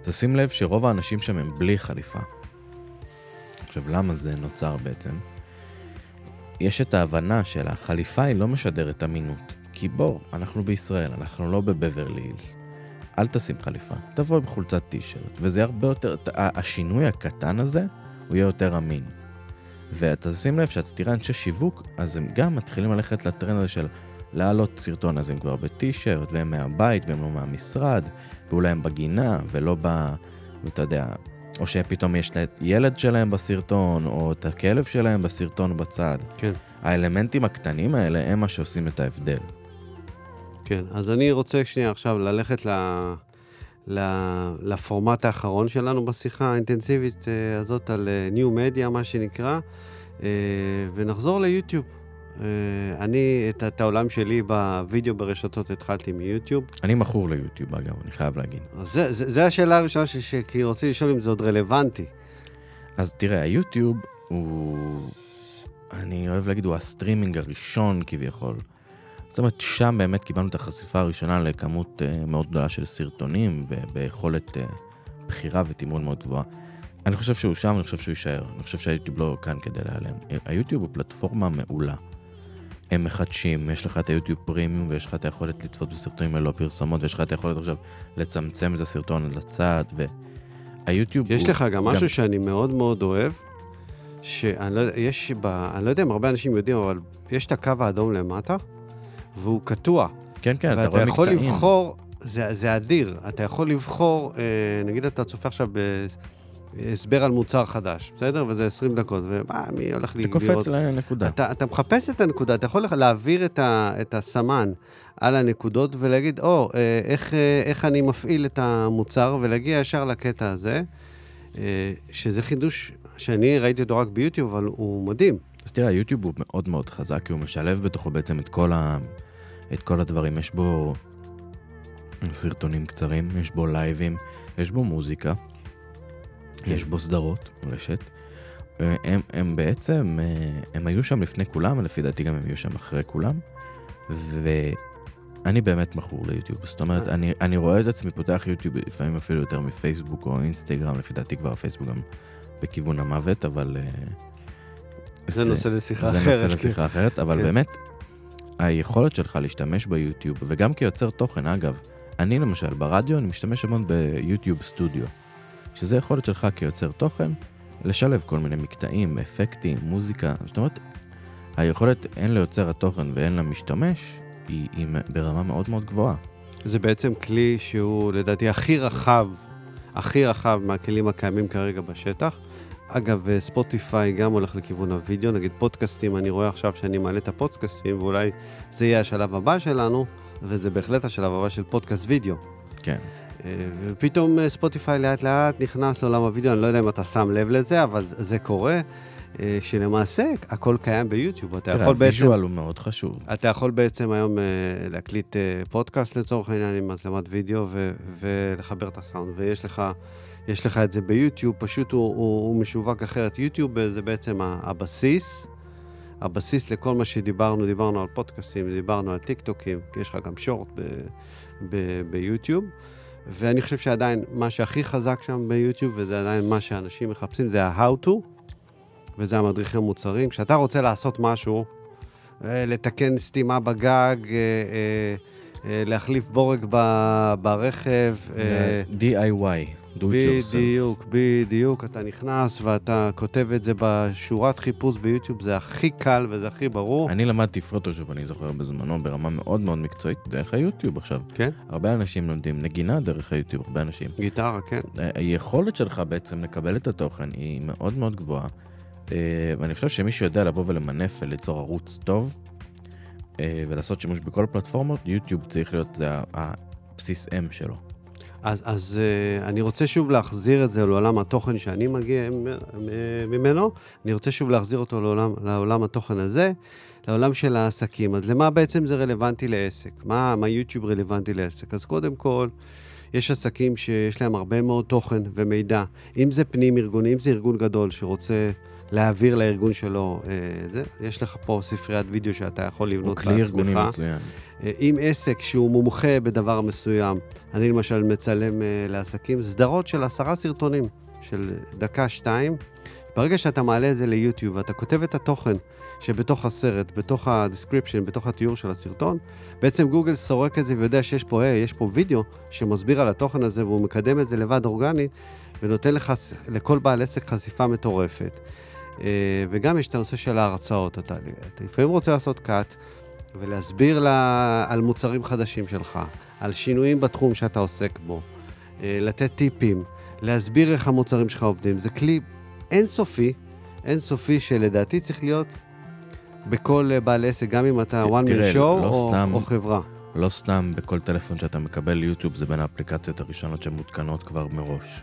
תשים 0.02 0.36
לב 0.36 0.48
שרוב 0.48 0.86
האנשים 0.86 1.20
שם 1.20 1.38
הם 1.38 1.54
בלי 1.58 1.78
חליפה. 1.78 2.20
עכשיו, 3.68 3.82
למה 3.88 4.16
זה 4.16 4.36
נוצר 4.36 4.76
בעצם? 4.76 5.10
יש 6.60 6.80
את 6.80 6.94
ההבנה 6.94 7.44
של 7.44 7.68
החליפה 7.68 8.22
היא 8.22 8.36
לא 8.36 8.48
משדרת 8.48 9.02
אמינות. 9.02 9.52
כי 9.72 9.88
בוא, 9.88 10.18
אנחנו 10.32 10.62
בישראל, 10.62 11.12
אנחנו 11.18 11.52
לא 11.52 11.60
בבברלי 11.60 12.22
הילס. 12.22 12.56
אל 13.18 13.26
תשים 13.26 13.56
חליפה, 13.62 13.94
תבוא 14.14 14.36
עם 14.36 14.46
חולצת 14.46 14.82
טישרט, 14.88 15.38
וזה 15.40 15.62
הרבה 15.62 15.88
יותר, 15.88 16.14
השינוי 16.34 17.06
הקטן 17.06 17.60
הזה, 17.60 17.84
הוא 18.28 18.36
יהיה 18.36 18.44
יותר 18.44 18.78
אמין. 18.78 19.04
ואתה 19.92 20.32
שים 20.32 20.58
לב 20.58 20.68
שאתה 20.68 20.88
תראה 20.94 21.14
אנשי 21.14 21.32
שיווק, 21.32 21.82
אז 21.98 22.16
הם 22.16 22.28
גם 22.34 22.56
מתחילים 22.56 22.92
ללכת 22.92 23.26
לטרנד 23.26 23.58
הזה 23.58 23.68
של 23.68 23.86
להעלות 24.32 24.78
סרטון, 24.78 25.18
אז 25.18 25.30
הם 25.30 25.38
כבר 25.38 25.56
בטישרט, 25.56 26.32
והם 26.32 26.50
מהבית, 26.50 27.06
והם 27.08 27.22
לא 27.22 27.30
מהמשרד, 27.30 28.08
ואולי 28.50 28.68
הם 28.68 28.82
בגינה, 28.82 29.38
ולא 29.50 29.76
ב... 29.82 30.14
אתה 30.68 30.82
יודע, 30.82 31.06
או 31.60 31.66
שפתאום 31.66 32.16
יש 32.16 32.30
את 32.30 32.58
ילד 32.62 32.98
שלהם 32.98 33.30
בסרטון, 33.30 34.06
או 34.06 34.32
את 34.32 34.46
הכלב 34.46 34.84
שלהם 34.84 35.22
בסרטון 35.22 35.76
בצד. 35.76 36.18
כן. 36.36 36.52
האלמנטים 36.82 37.44
הקטנים 37.44 37.94
האלה 37.94 38.32
הם 38.32 38.40
מה 38.40 38.48
שעושים 38.48 38.88
את 38.88 39.00
ההבדל. 39.00 39.38
כן, 40.64 40.84
אז 40.90 41.10
אני 41.10 41.32
רוצה 41.32 41.64
שנייה 41.64 41.90
עכשיו 41.90 42.18
ללכת 42.18 42.66
ל... 42.66 42.70
ל... 43.86 43.98
לפורמט 44.62 45.24
האחרון 45.24 45.68
שלנו 45.68 46.04
בשיחה 46.04 46.52
האינטנסיבית 46.52 47.28
אה, 47.28 47.58
הזאת 47.60 47.90
על 47.90 48.08
ניו 48.32 48.50
מדיה, 48.50 48.88
מה 48.88 49.04
שנקרא, 49.04 49.60
uh, 50.18 50.22
ונחזור 50.94 51.40
ליוטיוב. 51.40 51.84
אני, 52.98 53.46
את, 53.50 53.62
את 53.62 53.80
העולם 53.80 54.10
שלי 54.10 54.42
בווידאו 54.42 55.14
ברשתות 55.14 55.70
התחלתי 55.70 56.12
מיוטיוב. 56.12 56.64
אני 56.84 56.94
מכור 56.94 57.28
ליוטיוב, 57.28 57.74
אגב, 57.74 57.94
אני 58.04 58.12
חייב 58.12 58.38
להגיד. 58.38 58.62
זה, 58.82 59.12
זה, 59.12 59.32
זה 59.32 59.44
השאלה 59.44 59.78
הראשונה 59.78 60.04
כי 60.48 60.64
רציתי 60.64 60.90
לשאול 60.90 61.10
אם 61.10 61.20
זה 61.20 61.30
עוד 61.30 61.42
רלוונטי. 61.42 62.04
אז 62.96 63.14
תראה, 63.14 63.40
היוטיוב 63.40 63.96
הוא, 64.28 64.78
אני 65.92 66.28
אוהב 66.28 66.48
להגיד, 66.48 66.64
הוא 66.64 66.74
הסטרימינג 66.74 67.38
הראשון 67.38 68.02
כביכול. 68.06 68.56
זאת 69.32 69.38
אומרת, 69.38 69.60
שם 69.60 69.94
באמת 69.98 70.24
קיבלנו 70.24 70.48
את 70.48 70.54
החשיפה 70.54 71.00
הראשונה 71.00 71.42
לכמות 71.42 72.02
אה, 72.02 72.26
מאוד 72.26 72.50
גדולה 72.50 72.68
של 72.68 72.84
סרטונים 72.84 73.66
וביכולת 73.68 74.56
אה, 74.56 74.60
בחירה 75.26 75.62
ותמרון 75.66 76.04
מאוד 76.04 76.22
גבוהה. 76.22 76.42
אני 77.06 77.16
חושב 77.16 77.34
שהוא 77.34 77.54
שם, 77.54 77.74
אני 77.74 77.82
חושב 77.82 77.96
שהוא 77.96 78.12
יישאר. 78.12 78.42
אני 78.54 78.62
חושב 78.62 78.78
שהיוטיוב 78.78 79.18
לא 79.18 79.36
כאן 79.42 79.58
כדי 79.62 79.80
להיעלם. 79.84 80.14
היוטיוב 80.44 80.82
הוא 80.82 80.90
פלטפורמה 80.92 81.48
מעולה. 81.48 81.94
הם 82.90 83.04
מחדשים, 83.04 83.70
יש 83.70 83.86
לך 83.86 83.98
את 83.98 84.08
היוטיוב 84.08 84.38
פרימיום 84.44 84.86
ויש 84.88 85.06
לך 85.06 85.14
את 85.14 85.24
היכולת 85.24 85.64
לצפות 85.64 85.90
בסרטונים 85.92 86.36
ללא 86.36 86.50
פרסומות, 86.50 87.02
ויש 87.02 87.14
לך 87.14 87.20
את 87.20 87.32
היכולת 87.32 87.56
עכשיו 87.56 87.76
לצמצם 88.16 88.74
את 88.74 88.80
הסרטון 88.80 89.30
לצד, 89.34 89.84
והיוטיוב 90.86 91.30
יש 91.30 91.48
לך 91.48 91.64
גם 91.72 91.84
משהו 91.84 92.08
שאני 92.08 92.38
מאוד 92.38 92.70
מאוד 92.70 93.02
אוהב, 93.02 93.32
שאני 94.22 94.74
לא, 94.74 94.82
יש 94.96 95.32
ב... 95.40 95.46
אני 95.46 95.84
לא 95.84 95.90
יודע 95.90 96.02
אם 96.02 96.10
הרבה 96.10 96.30
אנשים 96.30 96.56
יודעים, 96.56 96.76
אבל 96.76 96.98
יש 97.30 97.46
את 97.46 97.52
הקו 97.52 97.72
האדום 97.80 98.12
למטה, 98.12 98.56
והוא 99.36 99.60
קטוע. 99.64 100.08
כן, 100.42 100.56
כן, 100.60 100.72
אתה 100.72 100.86
רואה 100.86 101.00
ואתה 101.00 101.10
יכול 101.10 101.28
מקטעים. 101.28 101.48
לבחור, 101.48 101.96
זה, 102.20 102.54
זה 102.54 102.76
אדיר, 102.76 103.18
אתה 103.28 103.42
יכול 103.42 103.70
לבחור, 103.70 104.32
אה, 104.38 104.42
נגיד 104.84 105.06
אתה 105.06 105.24
צופה 105.24 105.48
עכשיו 105.48 105.68
בהסבר 106.76 107.24
על 107.24 107.30
מוצר 107.30 107.64
חדש, 107.64 108.12
בסדר? 108.16 108.44
וזה 108.48 108.66
20 108.66 108.94
דקות, 108.94 109.24
ומה, 109.26 109.64
מי 109.76 109.92
הולך 109.92 110.10
אתה 110.10 110.18
לראות? 110.18 110.32
קופץ 110.32 110.66
לנקודה. 110.66 111.28
אתה, 111.28 111.52
אתה 111.52 111.66
מחפש 111.66 112.10
את 112.10 112.20
הנקודה, 112.20 112.54
אתה 112.54 112.66
יכול 112.66 112.84
להעביר 112.96 113.44
את, 113.44 113.58
ה, 113.58 113.92
את 114.00 114.14
הסמן 114.14 114.72
על 115.20 115.36
הנקודות 115.36 115.96
ולהגיד, 115.98 116.40
או, 116.40 116.70
אה, 116.74 117.00
איך, 117.04 117.34
אה, 117.34 117.62
איך 117.64 117.84
אני 117.84 118.00
מפעיל 118.00 118.46
את 118.46 118.58
המוצר, 118.58 119.38
ולהגיע 119.40 119.80
ישר 119.80 120.04
לקטע 120.04 120.50
הזה, 120.50 120.82
אה, 121.58 121.92
שזה 122.10 122.42
חידוש 122.42 122.92
שאני 123.16 123.58
ראיתי 123.58 123.82
אותו 123.82 123.96
רק 123.96 124.08
ביוטיוב, 124.08 124.50
אבל 124.50 124.64
הוא 124.64 125.06
מדהים. 125.06 125.38
אז 125.64 125.72
תראה, 125.72 125.88
היוטיוב 125.88 126.24
הוא 126.24 126.32
מאוד 126.38 126.68
מאוד 126.68 126.88
חזק, 126.88 127.22
כי 127.24 127.32
הוא 127.32 127.40
משלב 127.40 127.82
בתוכו 127.82 128.10
בעצם 128.10 128.38
את 128.38 128.48
כל, 128.48 128.72
ה... 128.72 128.98
את 129.72 129.82
כל 129.82 130.00
הדברים. 130.00 130.38
יש 130.38 130.50
בו 130.50 130.94
סרטונים 132.32 132.86
קצרים, 132.86 133.28
יש 133.36 133.50
בו 133.50 133.66
לייבים, 133.66 134.16
יש 134.58 134.70
בו 134.70 134.84
מוזיקה, 134.84 135.32
יש 136.66 136.84
בו 136.84 136.98
סדרות, 136.98 137.50
רשת. 137.66 138.04
אה, 138.80 138.96
הם, 139.04 139.20
הם 139.32 139.56
בעצם, 139.56 140.18
אה, 140.22 140.60
הם 140.74 140.86
היו 140.86 141.04
שם 141.04 141.22
לפני 141.22 141.46
כולם, 141.46 141.78
ולפי 141.78 142.02
דעתי 142.02 142.22
גם 142.22 142.34
הם 142.34 142.46
יהיו 142.46 142.56
שם 142.56 142.76
אחרי 142.76 143.02
כולם. 143.06 143.38
ואני 144.10 145.60
באמת 145.60 145.96
מכור 145.96 146.26
ליוטיוב. 146.26 146.58
זאת 146.64 146.80
אומרת, 146.80 147.08
אני, 147.08 147.32
אני 147.40 147.56
רואה 147.56 147.80
את 147.80 147.86
עצמי 147.86 148.10
פותח 148.10 148.44
יוטיוב 148.46 148.76
לפעמים 148.76 149.16
אפילו 149.16 149.40
יותר 149.40 149.60
מפייסבוק 149.60 150.26
או 150.26 150.40
אינסטגרם, 150.40 150.98
לפי 150.98 151.14
דעתי 151.14 151.36
כבר 151.36 151.52
הפייסבוק 151.52 151.88
גם 151.88 152.00
בכיוון 152.62 153.00
המוות, 153.00 153.44
אבל... 153.44 153.76
אה, 153.76 153.90
זה 155.28 155.44
נושא 155.44 155.68
לשיחה 155.68 156.10
זה 156.10 156.18
אחרת. 156.18 156.42
נושא 156.42 156.54
לשיחה 156.54 156.86
אחרת, 156.86 157.18
אבל 157.18 157.36
כן. 157.36 157.42
באמת, 157.42 157.66
היכולת 158.62 159.14
שלך 159.14 159.38
להשתמש 159.42 159.86
ביוטיוב, 159.86 160.38
וגם 160.42 160.74
כיוצר 160.74 161.10
תוכן, 161.10 161.46
אגב, 161.46 161.78
אני 162.18 162.38
למשל, 162.38 162.74
ברדיו 162.74 163.18
אני 163.18 163.26
משתמש 163.26 163.64
המון 163.64 163.86
ביוטיוב 163.86 164.62
סטודיו, 164.62 165.04
שזה 165.74 165.96
יכולת 165.96 166.24
שלך 166.24 166.46
כיוצר 166.56 166.90
תוכן, 166.96 167.30
לשלב 167.84 168.22
כל 168.26 168.38
מיני 168.38 168.56
מקטעים, 168.56 169.18
אפקטים, 169.18 169.78
מוזיקה, 169.82 170.34
זאת 170.46 170.56
אומרת, 170.56 170.78
היכולת 171.56 172.06
הן 172.16 172.30
ליוצר 172.30 172.70
התוכן 172.70 173.06
והן 173.14 173.36
למשתמש, 173.36 174.18
היא, 174.48 174.68
היא 174.76 174.86
ברמה 175.08 175.42
מאוד 175.42 175.70
מאוד 175.70 175.84
גבוהה. 175.84 176.14
זה 176.64 176.78
בעצם 176.78 177.14
כלי 177.14 177.56
שהוא 177.58 178.12
לדעתי 178.12 178.48
הכי 178.48 178.78
רחב, 178.78 179.28
הכי 179.94 180.26
רחב 180.26 180.60
מהכלים 180.64 181.08
הקיימים 181.08 181.48
כרגע 181.48 181.80
בשטח. 181.80 182.38
אגב, 182.92 183.28
אה, 183.28 183.40
ספוטיפיי 183.40 184.12
גם 184.12 184.32
הולך 184.32 184.56
לכיוון 184.56 184.92
הוידאו, 184.92 185.30
נגיד 185.30 185.52
פודקאסטים, 185.58 186.16
אני 186.16 186.30
רואה 186.30 186.48
עכשיו 186.48 186.72
שאני 186.76 186.98
מעלה 186.98 187.18
את 187.18 187.28
הפודקאסטים, 187.28 188.02
ואולי 188.02 188.30
זה 188.72 188.86
יהיה 188.86 189.00
השלב 189.00 189.34
הבא 189.34 189.58
שלנו, 189.58 190.06
וזה 190.42 190.70
בהחלט 190.70 191.04
השלב 191.04 191.32
הבא 191.32 191.48
של 191.48 191.62
פודקאסט 191.62 192.04
וידאו. 192.08 192.34
כן. 192.82 192.96
אה, 193.44 193.50
ופתאום 193.86 194.38
אה, 194.38 194.48
ספוטיפיי 194.48 194.98
לאט 194.98 195.22
לאט 195.22 195.60
נכנס 195.60 196.02
לעולם 196.02 196.22
הוידאו, 196.22 196.52
אני 196.52 196.62
לא 196.62 196.66
יודע 196.66 196.78
אם 196.78 196.88
אתה 196.88 197.04
שם 197.04 197.30
לב 197.30 197.50
לזה, 197.50 197.82
אבל 197.82 198.04
זה 198.04 198.38
קורה, 198.38 198.80
שלמעשה 199.60 200.24
הכל 200.48 200.76
קיים 200.82 201.08
ביוטיוב. 201.08 201.56
אתה 201.56 201.70
יכול 201.70 201.94
בעצם... 201.94 202.04
ה 202.04 202.09
visual 202.09 202.40
הוא 202.40 202.50
מאוד 202.50 202.78
חשוב. 202.78 203.22
אתה 203.32 203.48
יכול 203.48 203.70
בעצם 203.70 204.10
היום 204.10 204.38
להקליט 204.90 205.36
פודקאסט 205.70 206.16
לצורך 206.16 206.48
העניין 206.48 206.74
עם 206.74 206.88
מצלמת 206.88 207.24
וידאו 207.30 207.66
ולחבר 208.20 208.88
את 208.88 208.98
הסאונד, 208.98 209.32
ויש 209.36 209.64
לך, 209.64 209.82
יש 210.48 210.66
לך 210.66 210.78
את 210.78 210.92
זה 210.92 211.00
ביוטיוב, 211.00 211.54
פשוט 211.58 211.92
הוא, 211.92 212.08
הוא, 212.08 212.46
הוא 212.48 212.60
משווק 212.60 213.02
אחרת. 213.02 213.38
יוטיוב 213.38 213.88
זה 213.88 214.02
בעצם 214.02 214.40
הבסיס, 214.40 215.46
הבסיס 216.20 216.70
לכל 216.70 216.94
מה 216.94 217.04
שדיברנו, 217.04 217.66
דיברנו 217.66 218.00
על 218.00 218.06
פודקאסטים, 218.14 218.70
דיברנו 218.70 219.12
על 219.12 219.18
טיקטוקים, 219.18 219.80
יש 220.00 220.08
לך 220.08 220.18
גם 220.24 220.36
short 220.36 220.68
ב- 220.74 220.80
ב- 221.70 222.02
ביוטיוב. 222.10 222.64
ואני 223.26 223.62
חושב 223.62 223.78
שעדיין 223.78 224.24
מה 224.32 224.50
שהכי 224.50 224.84
חזק 224.84 225.22
שם 225.22 225.48
ביוטיוב, 225.48 225.92
וזה 225.96 226.20
עדיין 226.20 226.48
מה 226.48 226.60
שאנשים 226.60 227.10
מחפשים, 227.10 227.48
זה 227.48 227.64
ה-how 227.64 228.06
to, 228.06 228.10
וזה 229.18 229.38
המדריכי 229.38 229.78
מוצרים. 229.78 230.28
כשאתה 230.28 230.54
רוצה 230.54 230.82
לעשות 230.82 231.18
משהו, 231.20 231.64
אה, 232.44 232.66
לתקן 232.66 233.18
סתימה 233.18 233.60
בגג, 233.60 234.16
אה, 234.30 234.34
אה, 235.64 235.82
להחליף 235.86 236.28
בורג 236.28 236.64
ברכב. 237.42 238.16
DIY, 239.00 239.81
do 239.98 240.00
it 240.00 240.02
yourself. 240.02 240.56
בדיוק, 240.56 241.04
בדיוק. 241.08 241.84
אתה 241.84 242.02
נכנס 242.02 242.60
ואתה 242.60 243.10
כותב 243.14 243.48
את 243.54 243.64
זה 243.64 243.72
בשורת 243.78 244.58
חיפוש 244.58 244.98
ביוטיוב, 244.98 245.42
זה 245.42 245.56
הכי 245.56 245.90
קל 245.90 246.26
וזה 246.30 246.48
הכי 246.48 246.68
ברור. 246.68 247.10
אני 247.10 247.24
למדתי 247.24 247.60
פוטושופ, 247.60 248.10
אני 248.10 248.26
זוכר 248.26 248.52
בזמנו, 248.52 249.02
ברמה 249.02 249.30
מאוד 249.30 249.60
מאוד 249.60 249.78
מקצועית, 249.78 250.18
דרך 250.28 250.54
היוטיוב 250.54 250.96
עכשיו. 250.98 251.20
כן, 251.34 251.50
הרבה 251.68 251.92
אנשים 251.94 252.28
לומדים 252.28 252.62
נגינה 252.62 253.00
דרך 253.00 253.32
היוטיוב, 253.32 253.64
הרבה 253.66 253.80
אנשים. 253.80 254.08
גיטרה, 254.20 254.60
כן. 254.60 254.80
ה- 254.98 255.18
היכולת 255.18 255.76
שלך 255.76 256.02
בעצם 256.08 256.40
לקבל 256.44 256.76
את 256.76 256.86
התוכן 256.88 257.28
היא 257.32 257.60
מאוד 257.64 257.98
מאוד 257.98 258.16
גבוהה. 258.16 258.48
אה, 259.12 259.16
ואני 259.58 259.74
חושב 259.74 259.88
שמי 259.88 260.12
שיודע 260.12 260.44
לבוא 260.44 260.64
ולמנף 260.66 261.18
וליצור 261.22 261.58
ערוץ 261.58 261.98
טוב, 262.04 262.34
אה, 263.40 263.64
ולעשות 263.68 264.00
שימוש 264.00 264.18
בכל 264.20 264.44
הפלטפורמות, 264.44 265.00
יוטיוב 265.06 265.44
צריך 265.44 265.72
להיות, 265.74 265.94
זה 265.94 266.08
הבסיס 266.34 267.28
אם 267.38 267.46
שלו. 267.50 267.74
אז, 268.42 268.62
אז 268.64 269.00
uh, 269.00 269.44
אני 269.44 269.60
רוצה 269.60 269.86
שוב 269.86 270.10
להחזיר 270.10 270.64
את 270.64 270.72
זה 270.72 270.86
לעולם 270.86 271.18
התוכן 271.18 271.58
שאני 271.58 271.86
מגיע 271.86 272.22
ממנו, 273.28 273.70
אני 274.04 274.12
רוצה 274.12 274.30
שוב 274.30 274.50
להחזיר 274.50 274.78
אותו 274.78 275.00
לעולם, 275.00 275.34
לעולם 275.44 275.82
התוכן 275.82 276.18
הזה, 276.18 276.52
לעולם 277.08 277.34
של 277.34 277.56
העסקים. 277.56 278.14
אז 278.14 278.30
למה 278.30 278.50
בעצם 278.50 278.86
זה 278.86 278.96
רלוונטי 278.96 279.48
לעסק? 279.48 279.90
מה, 280.04 280.36
מה 280.36 280.48
יוטיוב 280.48 280.84
רלוונטי 280.84 281.34
לעסק? 281.34 281.74
אז 281.74 281.84
קודם 281.84 282.16
כל, 282.16 282.48
יש 283.14 283.30
עסקים 283.30 283.76
שיש 283.76 284.22
להם 284.22 284.34
הרבה 284.34 284.62
מאוד 284.62 284.84
תוכן 284.84 285.22
ומידע. 285.34 285.84
אם 286.16 286.30
זה 286.30 286.44
פנים 286.44 286.78
ארגוני, 286.78 287.12
אם 287.12 287.18
זה 287.18 287.30
ארגון 287.30 287.58
גדול 287.58 287.90
שרוצה 287.90 288.50
להעביר 288.92 289.34
לארגון 289.34 289.72
שלו, 289.72 290.20
אה, 290.26 290.30
זה, 290.70 290.82
יש 291.00 291.22
לך 291.22 291.36
פה 291.46 291.60
ספריית 291.62 292.06
וידאו 292.10 292.34
שאתה 292.34 292.62
יכול 292.62 292.92
הוא 292.92 292.98
לבנות 292.98 293.18
כלי 293.18 293.42
ארגוני 293.42 293.74
בעצמך. 293.74 293.88
מצוין. 293.88 294.18
אה, 294.62 294.70
עם 294.78 294.96
עסק 295.00 295.40
שהוא 295.40 295.70
מומחה 295.70 296.20
בדבר 296.20 296.60
מסוים, 296.60 297.18
אני 297.54 297.68
למשל 297.68 298.02
מצלם 298.02 298.62
אה, 298.62 298.86
לעסקים 298.88 299.42
סדרות 299.42 299.86
של 299.86 300.02
עשרה 300.02 300.36
סרטונים, 300.36 300.84
של 301.20 301.50
דקה-שתיים. 301.78 302.56
ברגע 303.16 303.38
שאתה 303.38 303.62
מעלה 303.62 303.90
את 303.90 303.96
זה 303.96 304.06
ליוטיוב 304.06 304.56
ואתה 304.56 304.72
כותב 304.72 305.02
את 305.02 305.14
התוכן 305.14 305.56
שבתוך 306.00 306.44
הסרט, 306.44 306.92
בתוך 306.96 307.28
ה 307.28 307.34
description, 307.34 308.04
בתוך 308.04 308.26
התיאור 308.26 308.56
של 308.56 308.70
הסרטון, 308.70 309.18
בעצם 309.62 309.88
גוגל 309.88 310.14
סורק 310.14 310.58
את 310.58 310.66
זה 310.66 310.74
ויודע 310.78 311.02
שיש 311.02 311.24
פה, 311.24 311.42
היי, 311.42 311.58
יש 311.58 311.72
פה 311.72 311.90
וידאו 311.92 312.22
שמסביר 312.50 313.00
על 313.00 313.08
התוכן 313.08 313.42
הזה 313.42 313.66
והוא 313.66 313.80
מקדם 313.80 314.20
את 314.20 314.28
זה 314.28 314.36
לבד 314.36 314.66
אורגנית 314.66 315.10
ונותן 315.62 315.94
לך, 315.94 316.12
לכל 316.48 316.78
בעל 316.78 317.02
עסק 317.02 317.28
חשיפה 317.28 317.66
מטורפת. 317.66 318.40
אה, 319.00 319.06
וגם 319.50 319.78
יש 319.78 319.86
את 319.86 319.94
הנושא 319.94 320.16
של 320.16 320.38
ההרצאות. 320.38 320.98
אתה, 320.98 321.14
אתה 321.54 321.64
לפעמים 321.64 321.90
רוצה 321.90 322.10
לעשות 322.12 322.40
cut 322.46 322.76
ולהסביר 323.40 323.98
לה, 324.00 324.66
על 324.68 324.80
מוצרים 324.80 325.24
חדשים 325.24 325.68
שלך, 325.68 325.98
על 326.40 326.52
שינויים 326.52 327.00
בתחום 327.00 327.34
שאתה 327.34 327.60
עוסק 327.60 327.98
בו, 328.06 328.20
אה, 328.82 328.98
לתת 329.00 329.30
טיפים, 329.34 329.82
להסביר 330.22 330.72
איך 330.72 330.88
המוצרים 330.88 331.28
שלך 331.28 331.42
עובדים. 331.42 331.78
זה 331.78 331.90
כלי 331.90 332.20
אינסופי, 332.70 333.32
אינסופי 333.84 334.40
שלדעתי 334.40 335.00
צריך 335.00 335.24
להיות 335.24 335.54
בכל 336.46 336.90
אה, 336.92 337.00
בעל 337.00 337.24
עסק, 337.24 337.48
גם 337.48 337.66
אם 337.66 337.80
אתה 337.80 338.04
ת- 338.04 338.06
one 338.10 338.26
man 338.26 338.54
show 338.54 338.56
לא 338.58 338.84
או, 338.84 339.08
סתם- 339.10 339.30
או 339.34 339.40
חברה. 339.40 339.80
לא 340.14 340.28
סתם 340.28 340.72
בכל 340.76 341.00
טלפון 341.00 341.38
שאתה 341.38 341.58
מקבל 341.58 342.02
יוטיוב 342.04 342.36
זה 342.36 342.46
בין 342.46 342.60
האפליקציות 342.60 343.20
הראשונות 343.20 343.62
שמותקנות 343.62 344.22
כבר 344.22 344.46
מראש. 344.52 345.02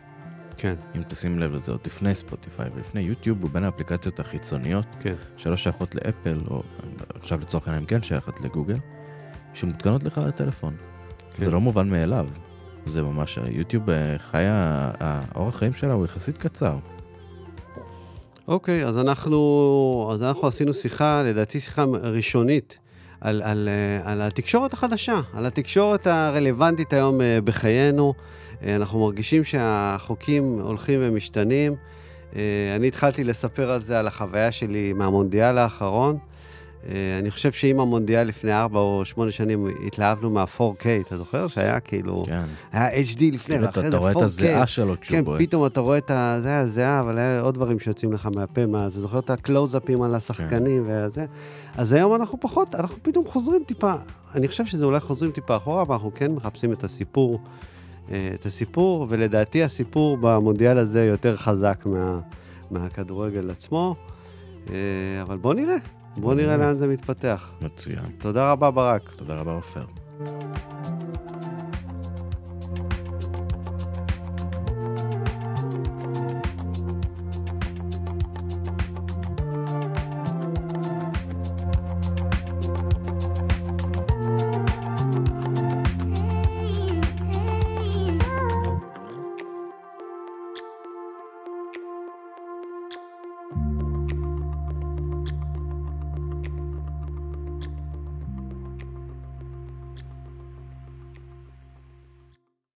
כן, 0.62 0.76
אם 0.95 1.02
תשים 1.08 1.39
לב 1.39 1.54
לזה, 1.54 1.72
עוד 1.72 1.80
לפני 1.86 2.15
ספוטיפיי 2.15 2.69
ולפני 2.76 3.02
יוטיוב, 3.02 3.41
הוא 3.41 3.50
בין 3.50 3.63
האפליקציות 3.63 4.19
החיצוניות 4.19 4.86
כן. 5.00 5.13
שלא 5.38 5.58
שייכות 5.58 5.95
לאפל, 5.95 6.39
או 6.48 6.63
עכשיו 7.22 7.39
לצורך 7.39 7.67
העניין 7.67 7.86
כן 7.88 8.04
שייכת 8.04 8.41
לגוגל, 8.41 8.78
שמותקנות 9.54 10.04
לך 10.04 10.17
לטלפון. 10.28 10.76
כן. 11.34 11.45
זה 11.45 11.52
לא 11.52 11.62
מובן 11.62 11.89
מאליו. 11.89 12.28
זה 12.86 13.02
ממש, 13.02 13.39
יוטיוב 13.52 13.89
אה, 13.89 14.15
חיה, 14.17 14.91
האורח 15.00 15.56
חיים 15.58 15.74
שלה 15.74 15.93
הוא 15.93 16.06
יחסית 16.06 16.38
קצר. 16.38 16.78
אוקיי, 18.48 18.86
אז 18.86 18.98
אנחנו, 18.98 20.10
אז 20.13 20.24
אנחנו 20.24 20.48
עשינו 20.48 20.74
שיחה, 20.74 21.24
לדעתי 21.24 21.60
שיחה 21.60 21.84
ראשונית, 22.02 22.78
על, 23.22 23.41
על, 23.41 23.69
אה, 23.72 24.12
על 24.12 24.22
התקשורת 24.22 24.74
החדשה, 24.74 25.19
על 25.34 25.45
התקשורת 25.45 26.08
הרלוונטית 26.08 26.93
היום 26.93 27.22
אה, 27.22 27.39
בחיינו. 27.43 28.13
אה, 28.63 28.76
אנחנו 28.76 29.00
מרגישים 29.00 29.43
שהחוקים 29.43 30.60
הולכים 30.62 31.00
ומשתנים. 31.04 31.76
אה, 32.36 32.41
אני 32.76 32.88
התחלתי 32.88 33.24
לספר 33.24 33.72
על 33.72 33.80
זה, 33.82 34.00
על 34.00 34.08
החוויה 34.08 34.52
שלי 34.52 34.93
מהמונדיאל 34.93 35.58
האחרון, 35.58 36.17
אה, 36.88 37.19
אני 37.19 37.32
חושב 37.32 37.52
שאם 37.52 37.80
המונדיאל 37.80 38.28
לפני 38.28 38.54
ארבע 38.54 38.80
או 38.80 39.06
שמונה 39.06 39.32
שנים 39.32 39.67
התלהבנו 39.88 40.30
מה-4K, 40.30 40.86
אתה 41.06 41.17
זוכר? 41.17 41.48
שהיה 41.48 41.80
כאילו... 41.80 42.24
כן. 42.28 42.43
היה 42.72 43.02
HD 43.02 43.19
לפני, 43.22 43.39
כאילו, 43.39 43.65
ואחרי 43.65 43.88
אתה 43.88 43.89
זה 43.89 43.98
4K. 43.98 44.00
רואה 44.00 44.12
את 44.12 44.22
הזיעה 44.22 44.67
שלו 44.67 44.95
כשהוא 45.02 45.17
כן, 45.17 45.26
בועט. 45.26 45.41
פתאום 45.41 45.65
אתה 45.65 45.80
רואה 45.80 45.98
את 45.98 46.12
ה... 46.12 46.38
זה 46.41 46.60
הזיעה, 46.60 47.00
אבל 47.00 47.17
היה 47.17 47.41
עוד 47.41 47.56
דברים 47.56 47.80
שיוצאים 47.80 48.13
לך 48.13 48.30
מהפה, 48.36 48.65
מה... 48.65 48.88
אתה 48.88 49.00
זוכר 49.00 49.19
את 49.19 49.30
הקלוזאפים 49.30 50.02
על 50.02 50.15
השחקנים 50.15 50.86
כן. 50.86 51.06
וזה? 51.06 51.26
אז 51.78 51.93
היום 51.93 52.15
אנחנו 52.15 52.39
פחות, 52.39 52.76
אנחנו 52.76 52.98
פתאום 53.02 53.26
חוזרים 53.28 53.62
טיפה, 53.67 53.93
אני 54.36 54.48
חושב 54.48 54.65
שזה 54.65 54.86
אולי 54.86 55.00
חוזרים 55.00 55.32
טיפה 55.32 55.56
אחורה, 55.56 55.82
אבל 55.82 55.93
אנחנו 55.93 56.13
כן 56.13 56.32
מחפשים 56.32 56.74
את 56.74 56.84
הסיפור, 56.84 57.39
את 58.05 58.45
הסיפור, 58.45 59.07
ולדעתי 59.09 59.63
הסיפור 59.63 60.17
במונדיאל 60.17 60.77
הזה 60.77 61.05
יותר 61.05 61.35
חזק 61.35 61.85
מה, 61.85 62.19
מהכדורגל 62.71 63.51
עצמו, 63.51 63.95
אה, 64.69 64.75
אבל 65.21 65.38
בוא 65.38 65.53
נראה, 65.53 65.75
בוא 66.17 66.33
נראה 66.33 66.57
לאן 66.57 66.73
זה 66.73 66.88
מתפתח. 66.88 67.51
מצוין. 67.62 68.05
תודה 68.17 68.51
רבה, 68.51 68.71
ברק. 68.71 69.13
תודה 69.17 69.35
רבה, 69.35 69.53
עופר. 69.53 69.85